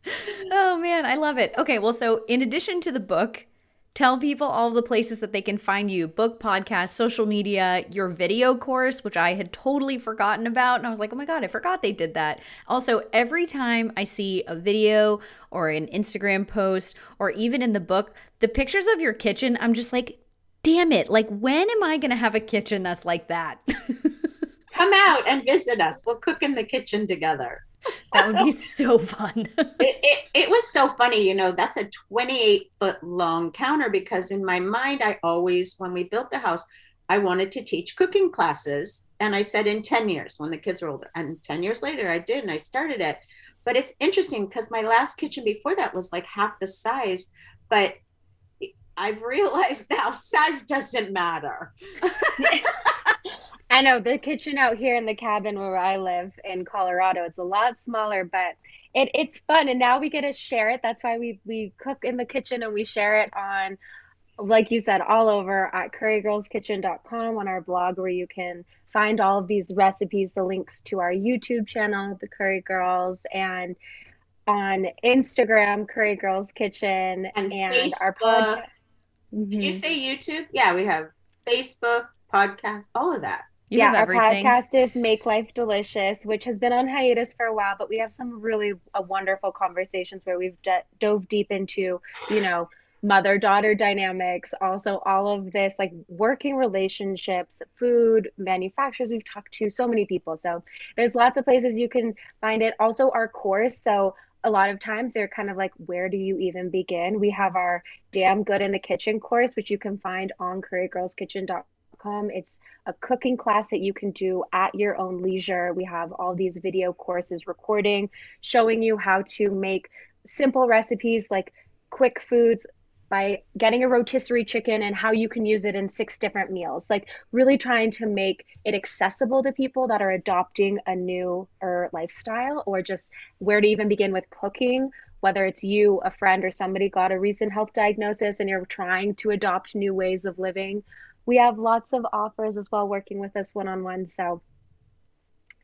Oh 0.55 0.77
man, 0.77 1.05
I 1.05 1.15
love 1.15 1.39
it. 1.39 1.53
Okay, 1.57 1.79
well, 1.79 1.93
so 1.93 2.25
in 2.27 2.41
addition 2.41 2.79
to 2.81 2.91
the 2.91 2.99
book, 2.99 3.47
tell 3.93 4.17
people 4.17 4.47
all 4.47 4.71
the 4.71 4.81
places 4.81 5.19
that 5.19 5.31
they 5.31 5.41
can 5.41 5.57
find 5.57 5.91
you 5.91 6.07
book, 6.07 6.39
podcast, 6.39 6.89
social 6.89 7.25
media, 7.25 7.85
your 7.91 8.09
video 8.09 8.55
course, 8.55 9.03
which 9.03 9.17
I 9.17 9.33
had 9.33 9.53
totally 9.53 9.97
forgotten 9.97 10.47
about. 10.47 10.79
And 10.79 10.87
I 10.87 10.89
was 10.89 10.99
like, 10.99 11.13
oh 11.13 11.15
my 11.15 11.25
God, 11.25 11.43
I 11.43 11.47
forgot 11.47 11.81
they 11.81 11.91
did 11.91 12.15
that. 12.15 12.41
Also, 12.67 13.03
every 13.13 13.45
time 13.45 13.91
I 13.95 14.03
see 14.03 14.43
a 14.47 14.55
video 14.55 15.19
or 15.51 15.69
an 15.69 15.87
Instagram 15.87 16.47
post 16.47 16.95
or 17.19 17.29
even 17.31 17.61
in 17.61 17.73
the 17.73 17.79
book, 17.79 18.15
the 18.39 18.47
pictures 18.47 18.87
of 18.87 18.99
your 18.99 19.13
kitchen, 19.13 19.57
I'm 19.61 19.73
just 19.73 19.93
like, 19.93 20.19
damn 20.63 20.91
it. 20.91 21.09
Like, 21.09 21.27
when 21.29 21.69
am 21.69 21.83
I 21.83 21.97
going 21.97 22.11
to 22.11 22.17
have 22.17 22.35
a 22.35 22.39
kitchen 22.39 22.83
that's 22.83 23.05
like 23.05 23.27
that? 23.27 23.59
Come 24.73 24.93
out 24.93 25.27
and 25.27 25.43
visit 25.45 25.79
us. 25.79 26.01
We'll 26.05 26.15
cook 26.15 26.41
in 26.41 26.53
the 26.53 26.63
kitchen 26.63 27.05
together. 27.05 27.61
That 28.13 28.27
would 28.27 28.43
be 28.43 28.51
so 28.51 28.97
fun. 28.97 29.47
It, 29.57 29.99
it, 30.01 30.19
it 30.33 30.49
was 30.49 30.71
so 30.71 30.87
funny, 30.87 31.27
you 31.27 31.35
know, 31.35 31.51
that's 31.51 31.77
a 31.77 31.89
28 32.09 32.71
foot 32.79 33.03
long 33.03 33.51
counter 33.51 33.89
because 33.89 34.31
in 34.31 34.45
my 34.45 34.59
mind, 34.59 35.01
I 35.03 35.19
always, 35.23 35.75
when 35.77 35.91
we 35.91 36.05
built 36.05 36.31
the 36.31 36.39
house, 36.39 36.63
I 37.09 37.17
wanted 37.17 37.51
to 37.53 37.63
teach 37.63 37.97
cooking 37.97 38.31
classes. 38.31 39.05
And 39.19 39.35
I 39.35 39.41
said 39.41 39.67
in 39.67 39.81
10 39.81 40.09
years 40.09 40.35
when 40.37 40.51
the 40.51 40.57
kids 40.57 40.81
were 40.81 40.89
older. 40.89 41.09
And 41.15 41.43
10 41.43 41.63
years 41.63 41.81
later, 41.81 42.09
I 42.09 42.19
did 42.19 42.43
and 42.43 42.51
I 42.51 42.57
started 42.57 43.01
it. 43.01 43.17
But 43.65 43.75
it's 43.75 43.95
interesting 43.99 44.47
because 44.47 44.71
my 44.71 44.81
last 44.81 45.17
kitchen 45.17 45.43
before 45.43 45.75
that 45.75 45.93
was 45.93 46.11
like 46.11 46.25
half 46.25 46.59
the 46.59 46.67
size. 46.67 47.31
But 47.69 47.95
I've 48.95 49.21
realized 49.21 49.89
now 49.91 50.11
size 50.11 50.63
doesn't 50.63 51.11
matter. 51.11 51.73
I 53.73 53.81
know 53.81 53.99
the 53.99 54.19
kitchen 54.19 54.59
out 54.59 54.77
here 54.77 54.95
in 54.95 55.07
the 55.07 55.15
cabin 55.15 55.57
where 55.57 55.75
I 55.75 55.97
live 55.97 56.31
in 56.43 56.63
Colorado, 56.63 57.23
it's 57.23 57.39
a 57.39 57.43
lot 57.43 57.75
smaller, 57.75 58.23
but 58.23 58.53
it, 58.93 59.09
it's 59.15 59.39
fun. 59.39 59.67
And 59.67 59.79
now 59.79 59.99
we 59.99 60.11
get 60.11 60.21
to 60.21 60.31
share 60.31 60.69
it. 60.69 60.81
That's 60.83 61.03
why 61.03 61.17
we, 61.17 61.39
we 61.43 61.73
cook 61.79 62.03
in 62.03 62.15
the 62.17 62.25
kitchen 62.25 62.61
and 62.61 62.71
we 62.71 62.83
share 62.83 63.21
it 63.21 63.33
on, 63.35 63.79
like 64.37 64.69
you 64.69 64.79
said, 64.79 65.01
all 65.01 65.27
over 65.27 65.73
at 65.73 65.91
currygirlskitchen.com 65.91 67.37
on 67.37 67.47
our 67.47 67.61
blog 67.61 67.97
where 67.97 68.09
you 68.09 68.27
can 68.27 68.63
find 68.91 69.19
all 69.19 69.39
of 69.39 69.47
these 69.47 69.71
recipes, 69.75 70.33
the 70.33 70.43
links 70.43 70.83
to 70.83 70.99
our 70.99 71.11
YouTube 71.11 71.65
channel, 71.65 72.15
The 72.21 72.27
Curry 72.27 72.61
Girls, 72.61 73.17
and 73.33 73.75
on 74.45 74.85
Instagram, 75.03 75.87
Curry 75.89 76.15
Girls 76.15 76.51
Kitchen, 76.51 77.25
And 77.35 77.51
our 77.51 77.71
Facebook. 77.71 78.13
podcast. 78.21 78.63
Did 79.49 79.63
you 79.63 79.73
Mhm. 79.73 79.81
say 79.81 79.97
YouTube? 79.97 80.45
Yeah, 80.51 80.75
we 80.75 80.85
have 80.85 81.09
Facebook, 81.47 82.09
podcast, 82.31 82.89
all 82.93 83.15
of 83.15 83.21
that. 83.21 83.45
You 83.73 83.79
yeah, 83.79 84.01
our 84.01 84.05
podcast 84.05 84.75
is 84.75 84.95
Make 84.95 85.25
Life 85.25 85.51
Delicious, 85.55 86.19
which 86.25 86.43
has 86.43 86.59
been 86.59 86.71
on 86.71 86.87
hiatus 86.87 87.33
for 87.33 87.47
a 87.47 87.53
while, 87.55 87.73
but 87.75 87.89
we 87.89 87.97
have 87.97 88.11
some 88.11 88.39
really 88.39 88.73
uh, 88.93 89.01
wonderful 89.01 89.51
conversations 89.51 90.21
where 90.25 90.37
we've 90.37 90.61
d- 90.61 90.77
dove 90.99 91.27
deep 91.27 91.47
into, 91.49 91.99
you 92.29 92.39
know, 92.39 92.69
mother 93.01 93.39
daughter 93.39 93.73
dynamics, 93.73 94.53
also 94.61 95.01
all 95.07 95.27
of 95.27 95.51
this 95.53 95.73
like 95.79 95.91
working 96.07 96.55
relationships, 96.55 97.63
food, 97.79 98.29
manufacturers. 98.37 99.09
We've 99.09 99.25
talked 99.25 99.51
to 99.53 99.71
so 99.71 99.87
many 99.87 100.05
people. 100.05 100.37
So 100.37 100.63
there's 100.95 101.15
lots 101.15 101.39
of 101.39 101.43
places 101.43 101.79
you 101.79 101.89
can 101.89 102.13
find 102.41 102.61
it. 102.61 102.75
Also, 102.79 103.09
our 103.09 103.27
course. 103.27 103.79
So 103.79 104.13
a 104.43 104.51
lot 104.51 104.69
of 104.69 104.79
times 104.79 105.15
they're 105.15 105.27
kind 105.27 105.49
of 105.49 105.57
like, 105.57 105.71
where 105.77 106.09
do 106.09 106.17
you 106.17 106.37
even 106.37 106.69
begin? 106.69 107.19
We 107.19 107.31
have 107.31 107.55
our 107.55 107.83
Damn 108.11 108.43
Good 108.43 108.61
in 108.61 108.71
the 108.71 108.77
Kitchen 108.77 109.19
course, 109.19 109.55
which 109.55 109.71
you 109.71 109.79
can 109.79 109.97
find 109.97 110.31
on 110.39 110.61
currygirlskitchen.com. 110.61 111.63
It's 112.05 112.59
a 112.85 112.93
cooking 112.93 113.37
class 113.37 113.69
that 113.69 113.79
you 113.79 113.93
can 113.93 114.11
do 114.11 114.43
at 114.51 114.75
your 114.75 114.97
own 114.97 115.21
leisure. 115.21 115.73
We 115.73 115.85
have 115.85 116.11
all 116.11 116.35
these 116.35 116.57
video 116.57 116.93
courses 116.93 117.47
recording, 117.47 118.09
showing 118.41 118.83
you 118.83 118.97
how 118.97 119.23
to 119.37 119.49
make 119.49 119.89
simple 120.25 120.67
recipes 120.67 121.27
like 121.29 121.53
quick 121.89 122.21
foods 122.21 122.65
by 123.09 123.43
getting 123.57 123.83
a 123.83 123.87
rotisserie 123.87 124.43
chicken 124.43 124.81
and 124.81 124.95
how 124.95 125.11
you 125.11 125.29
can 125.29 125.45
use 125.45 125.65
it 125.65 125.75
in 125.75 125.87
six 125.87 126.17
different 126.17 126.51
meals. 126.51 126.89
Like 126.89 127.07
really 127.31 127.57
trying 127.57 127.91
to 127.91 128.07
make 128.07 128.45
it 128.65 128.73
accessible 128.73 129.43
to 129.43 129.51
people 129.51 129.87
that 129.89 130.01
are 130.01 130.11
adopting 130.11 130.79
a 130.87 130.95
new 130.95 131.47
or 131.61 131.89
lifestyle 131.93 132.63
or 132.65 132.81
just 132.81 133.11
where 133.37 133.61
to 133.61 133.67
even 133.67 133.87
begin 133.87 134.11
with 134.11 134.29
cooking, 134.29 134.89
whether 135.19 135.45
it's 135.45 135.63
you, 135.63 136.01
a 136.03 136.11
friend, 136.11 136.43
or 136.43 136.51
somebody 136.51 136.89
got 136.89 137.11
a 137.11 137.19
recent 137.19 137.53
health 137.53 137.71
diagnosis 137.71 138.39
and 138.39 138.49
you're 138.49 138.65
trying 138.65 139.13
to 139.15 139.29
adopt 139.29 139.75
new 139.75 139.93
ways 139.93 140.25
of 140.25 140.39
living. 140.39 140.83
We 141.25 141.37
have 141.37 141.57
lots 141.57 141.93
of 141.93 142.05
offers 142.11 142.57
as 142.57 142.69
well 142.71 142.87
working 142.87 143.19
with 143.19 143.35
us 143.35 143.55
one 143.55 143.67
on 143.67 143.83
one. 143.83 144.09
So 144.09 144.41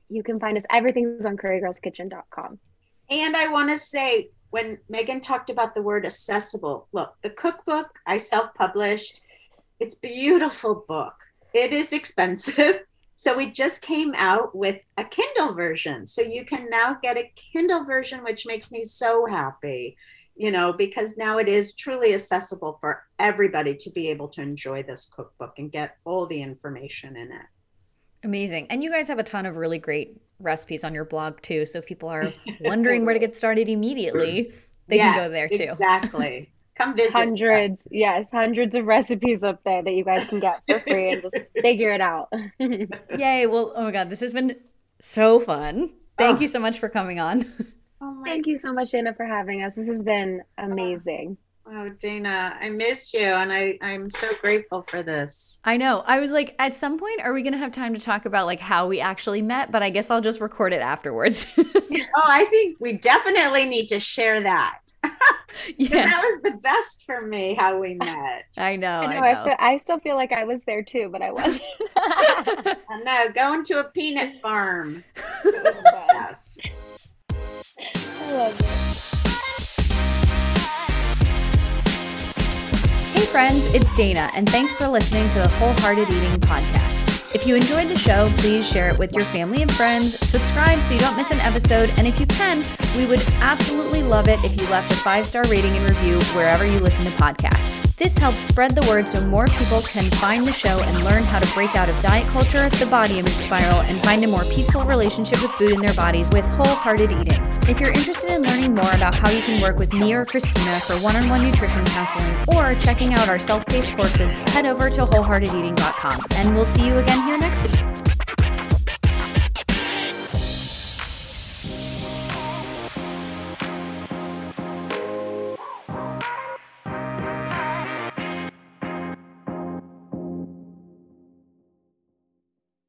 you 0.09 0.23
can 0.23 0.39
find 0.39 0.57
us 0.57 0.63
everything's 0.69 1.25
on 1.25 1.37
currygirlskitchen.com. 1.37 2.59
And 3.09 3.35
I 3.35 3.47
want 3.47 3.69
to 3.69 3.77
say, 3.77 4.27
when 4.51 4.79
Megan 4.89 5.21
talked 5.21 5.49
about 5.49 5.75
the 5.75 5.81
word 5.81 6.05
accessible, 6.05 6.87
look, 6.91 7.13
the 7.21 7.29
cookbook 7.29 7.87
I 8.05 8.17
self 8.17 8.53
published, 8.55 9.21
it's 9.79 9.95
beautiful 9.95 10.85
book. 10.87 11.13
It 11.53 11.73
is 11.73 11.93
expensive. 11.93 12.81
So 13.15 13.35
we 13.35 13.51
just 13.51 13.81
came 13.81 14.13
out 14.15 14.55
with 14.55 14.79
a 14.97 15.03
Kindle 15.03 15.53
version. 15.53 16.07
So 16.07 16.21
you 16.21 16.45
can 16.45 16.69
now 16.69 16.97
get 17.01 17.17
a 17.17 17.31
Kindle 17.35 17.83
version, 17.83 18.23
which 18.23 18.45
makes 18.45 18.71
me 18.71 18.85
so 18.85 19.25
happy, 19.25 19.97
you 20.39 20.51
know, 20.51 20.71
because 20.71 21.17
now 21.17 21.37
it 21.37 21.49
is 21.49 21.75
truly 21.75 22.13
accessible 22.13 22.77
for 22.79 23.03
everybody 23.19 23.75
to 23.75 23.89
be 23.89 24.07
able 24.07 24.29
to 24.29 24.41
enjoy 24.41 24.81
this 24.81 25.05
cookbook 25.05 25.55
and 25.57 25.69
get 25.69 25.97
all 26.05 26.25
the 26.25 26.41
information 26.41 27.17
in 27.17 27.29
it. 27.29 27.45
Amazing. 28.23 28.67
And 28.69 28.81
you 28.81 28.89
guys 28.89 29.09
have 29.09 29.19
a 29.19 29.23
ton 29.23 29.45
of 29.45 29.57
really 29.57 29.79
great 29.79 30.15
recipes 30.39 30.85
on 30.85 30.93
your 30.93 31.03
blog 31.03 31.41
too. 31.41 31.65
So 31.65 31.79
if 31.79 31.85
people 31.85 32.07
are 32.07 32.33
wondering 32.61 33.03
where 33.03 33.13
to 33.13 33.19
get 33.19 33.35
started 33.35 33.67
immediately, 33.67 34.53
they 34.87 34.95
yes, 34.95 35.13
can 35.13 35.25
go 35.25 35.29
there 35.29 35.49
too. 35.49 35.73
Exactly. 35.73 36.49
Come 36.77 36.95
visit. 36.95 37.11
Hundreds, 37.11 37.85
yes, 37.91 38.31
hundreds 38.31 38.75
of 38.75 38.85
recipes 38.85 39.43
up 39.43 39.61
there 39.65 39.83
that 39.83 39.91
you 39.91 40.05
guys 40.05 40.25
can 40.27 40.39
get 40.39 40.61
for 40.69 40.79
free 40.87 41.11
and 41.11 41.21
just 41.21 41.37
figure 41.61 41.91
it 41.91 41.99
out. 41.99 42.31
Yay. 42.59 43.45
Well, 43.45 43.73
oh 43.75 43.83
my 43.83 43.91
God, 43.91 44.09
this 44.09 44.21
has 44.21 44.31
been 44.31 44.55
so 45.01 45.41
fun. 45.41 45.91
Thank 46.17 46.37
oh. 46.37 46.41
you 46.41 46.47
so 46.47 46.59
much 46.61 46.79
for 46.79 46.87
coming 46.87 47.19
on. 47.19 47.45
Oh 48.01 48.21
Thank 48.23 48.47
you 48.47 48.57
so 48.57 48.71
much, 48.71 48.91
Dana, 48.91 49.13
for 49.13 49.25
having 49.25 49.63
us. 49.63 49.75
This 49.75 49.87
has 49.87 50.03
been 50.03 50.41
amazing. 50.57 51.37
Oh, 51.71 51.87
Dana, 51.99 52.57
I 52.59 52.69
missed 52.69 53.13
you 53.13 53.19
and 53.19 53.53
I, 53.53 53.77
I'm 53.81 54.09
so 54.09 54.33
grateful 54.41 54.83
for 54.87 55.03
this. 55.03 55.59
I 55.65 55.77
know. 55.77 56.03
I 56.07 56.19
was 56.19 56.31
like, 56.31 56.55
at 56.57 56.75
some 56.75 56.97
point, 56.97 57.21
are 57.21 57.31
we 57.31 57.43
going 57.43 57.53
to 57.53 57.59
have 57.59 57.71
time 57.71 57.93
to 57.93 57.99
talk 57.99 58.25
about 58.25 58.47
like 58.47 58.59
how 58.59 58.87
we 58.87 58.99
actually 58.99 59.43
met? 59.43 59.71
But 59.71 59.83
I 59.83 59.91
guess 59.91 60.09
I'll 60.09 60.21
just 60.21 60.41
record 60.41 60.73
it 60.73 60.81
afterwards. 60.81 61.45
oh, 61.57 62.03
I 62.15 62.45
think 62.45 62.77
we 62.79 62.93
definitely 62.93 63.65
need 63.65 63.87
to 63.89 63.99
share 63.99 64.41
that. 64.41 64.79
yeah. 65.77 65.89
That 65.89 66.21
was 66.23 66.41
the 66.41 66.57
best 66.57 67.05
for 67.05 67.21
me 67.21 67.53
how 67.53 67.79
we 67.79 67.93
met. 67.93 68.45
I 68.57 68.75
know. 68.75 69.01
I 69.01 69.05
know. 69.05 69.19
I, 69.19 69.33
know. 69.33 69.39
I, 69.39 69.43
feel, 69.43 69.55
I 69.59 69.77
still 69.77 69.99
feel 69.99 70.15
like 70.15 70.31
I 70.31 70.45
was 70.45 70.63
there 70.63 70.81
too, 70.81 71.09
but 71.11 71.21
I 71.21 71.31
wasn't. 71.31 71.61
I 71.97 72.75
know. 73.03 73.31
Going 73.33 73.63
to 73.65 73.79
a 73.79 73.83
peanut 73.83 74.41
farm. 74.41 75.03
It 75.45 76.68
Hey 78.29 78.45
friends, 83.25 83.65
it's 83.73 83.91
Dana, 83.95 84.29
and 84.35 84.47
thanks 84.47 84.71
for 84.75 84.87
listening 84.87 85.27
to 85.29 85.39
the 85.39 85.47
Wholehearted 85.47 86.07
Eating 86.07 86.39
Podcast. 86.39 87.33
If 87.33 87.47
you 87.47 87.55
enjoyed 87.55 87.87
the 87.87 87.97
show, 87.97 88.31
please 88.37 88.69
share 88.69 88.89
it 88.91 88.99
with 88.99 89.13
your 89.13 89.23
family 89.23 89.63
and 89.63 89.71
friends, 89.71 90.19
subscribe 90.19 90.79
so 90.81 90.93
you 90.93 90.99
don't 90.99 91.17
miss 91.17 91.31
an 91.31 91.39
episode, 91.39 91.91
and 91.97 92.05
if 92.05 92.19
you 92.19 92.27
can, 92.27 92.63
we 92.95 93.07
would 93.07 93.21
absolutely 93.41 94.03
love 94.03 94.29
it 94.29 94.37
if 94.45 94.61
you 94.61 94.69
left 94.69 94.91
a 94.91 94.95
five 94.97 95.25
star 95.25 95.41
rating 95.45 95.75
and 95.75 95.89
review 95.89 96.19
wherever 96.35 96.67
you 96.67 96.79
listen 96.79 97.05
to 97.05 97.11
podcasts. 97.11 97.88
This 97.99 98.17
helps 98.17 98.39
spread 98.39 98.75
the 98.75 98.87
word 98.87 99.05
so 99.05 99.19
more 99.27 99.45
people 99.47 99.81
can 99.81 100.05
find 100.05 100.47
the 100.47 100.53
show 100.53 100.79
and 100.79 101.03
learn 101.03 101.23
how 101.23 101.37
to 101.37 101.53
break 101.53 101.75
out 101.75 101.89
of 101.89 101.99
diet 101.99 102.25
culture, 102.29 102.69
the 102.69 102.85
body 102.85 103.19
image 103.19 103.33
spiral, 103.33 103.81
and 103.81 104.01
find 104.03 104.23
a 104.23 104.27
more 104.27 104.45
peaceful 104.45 104.85
relationship 104.85 105.41
with 105.41 105.51
food 105.51 105.71
in 105.71 105.81
their 105.81 105.93
bodies 105.95 106.29
with 106.29 106.45
wholehearted 106.45 107.11
eating. 107.11 107.43
If 107.67 107.81
you're 107.81 107.91
interested 107.91 108.31
in 108.31 108.41
learning 108.41 108.73
more 108.73 108.93
about 108.93 109.15
how 109.15 109.29
you 109.29 109.41
can 109.41 109.61
work 109.61 109.75
with 109.75 109.91
me 109.93 110.13
or 110.13 110.23
Christina 110.23 110.79
for 110.79 110.95
one 111.01 111.17
on 111.17 111.27
one 111.27 111.43
nutrition 111.43 111.83
counseling 111.87 112.37
or 112.55 112.73
checking 112.79 113.13
out 113.15 113.27
our 113.27 113.37
self 113.37 113.65
paced 113.65 113.97
courses, 113.97 114.37
head 114.53 114.65
over 114.65 114.89
to 114.89 115.01
wholeheartedeating.com. 115.01 116.25
And 116.35 116.55
we'll 116.55 116.65
see 116.65 116.87
you 116.87 116.95
again 116.95 117.21
here 117.27 117.37
next 117.37 117.61
week. 117.63 117.98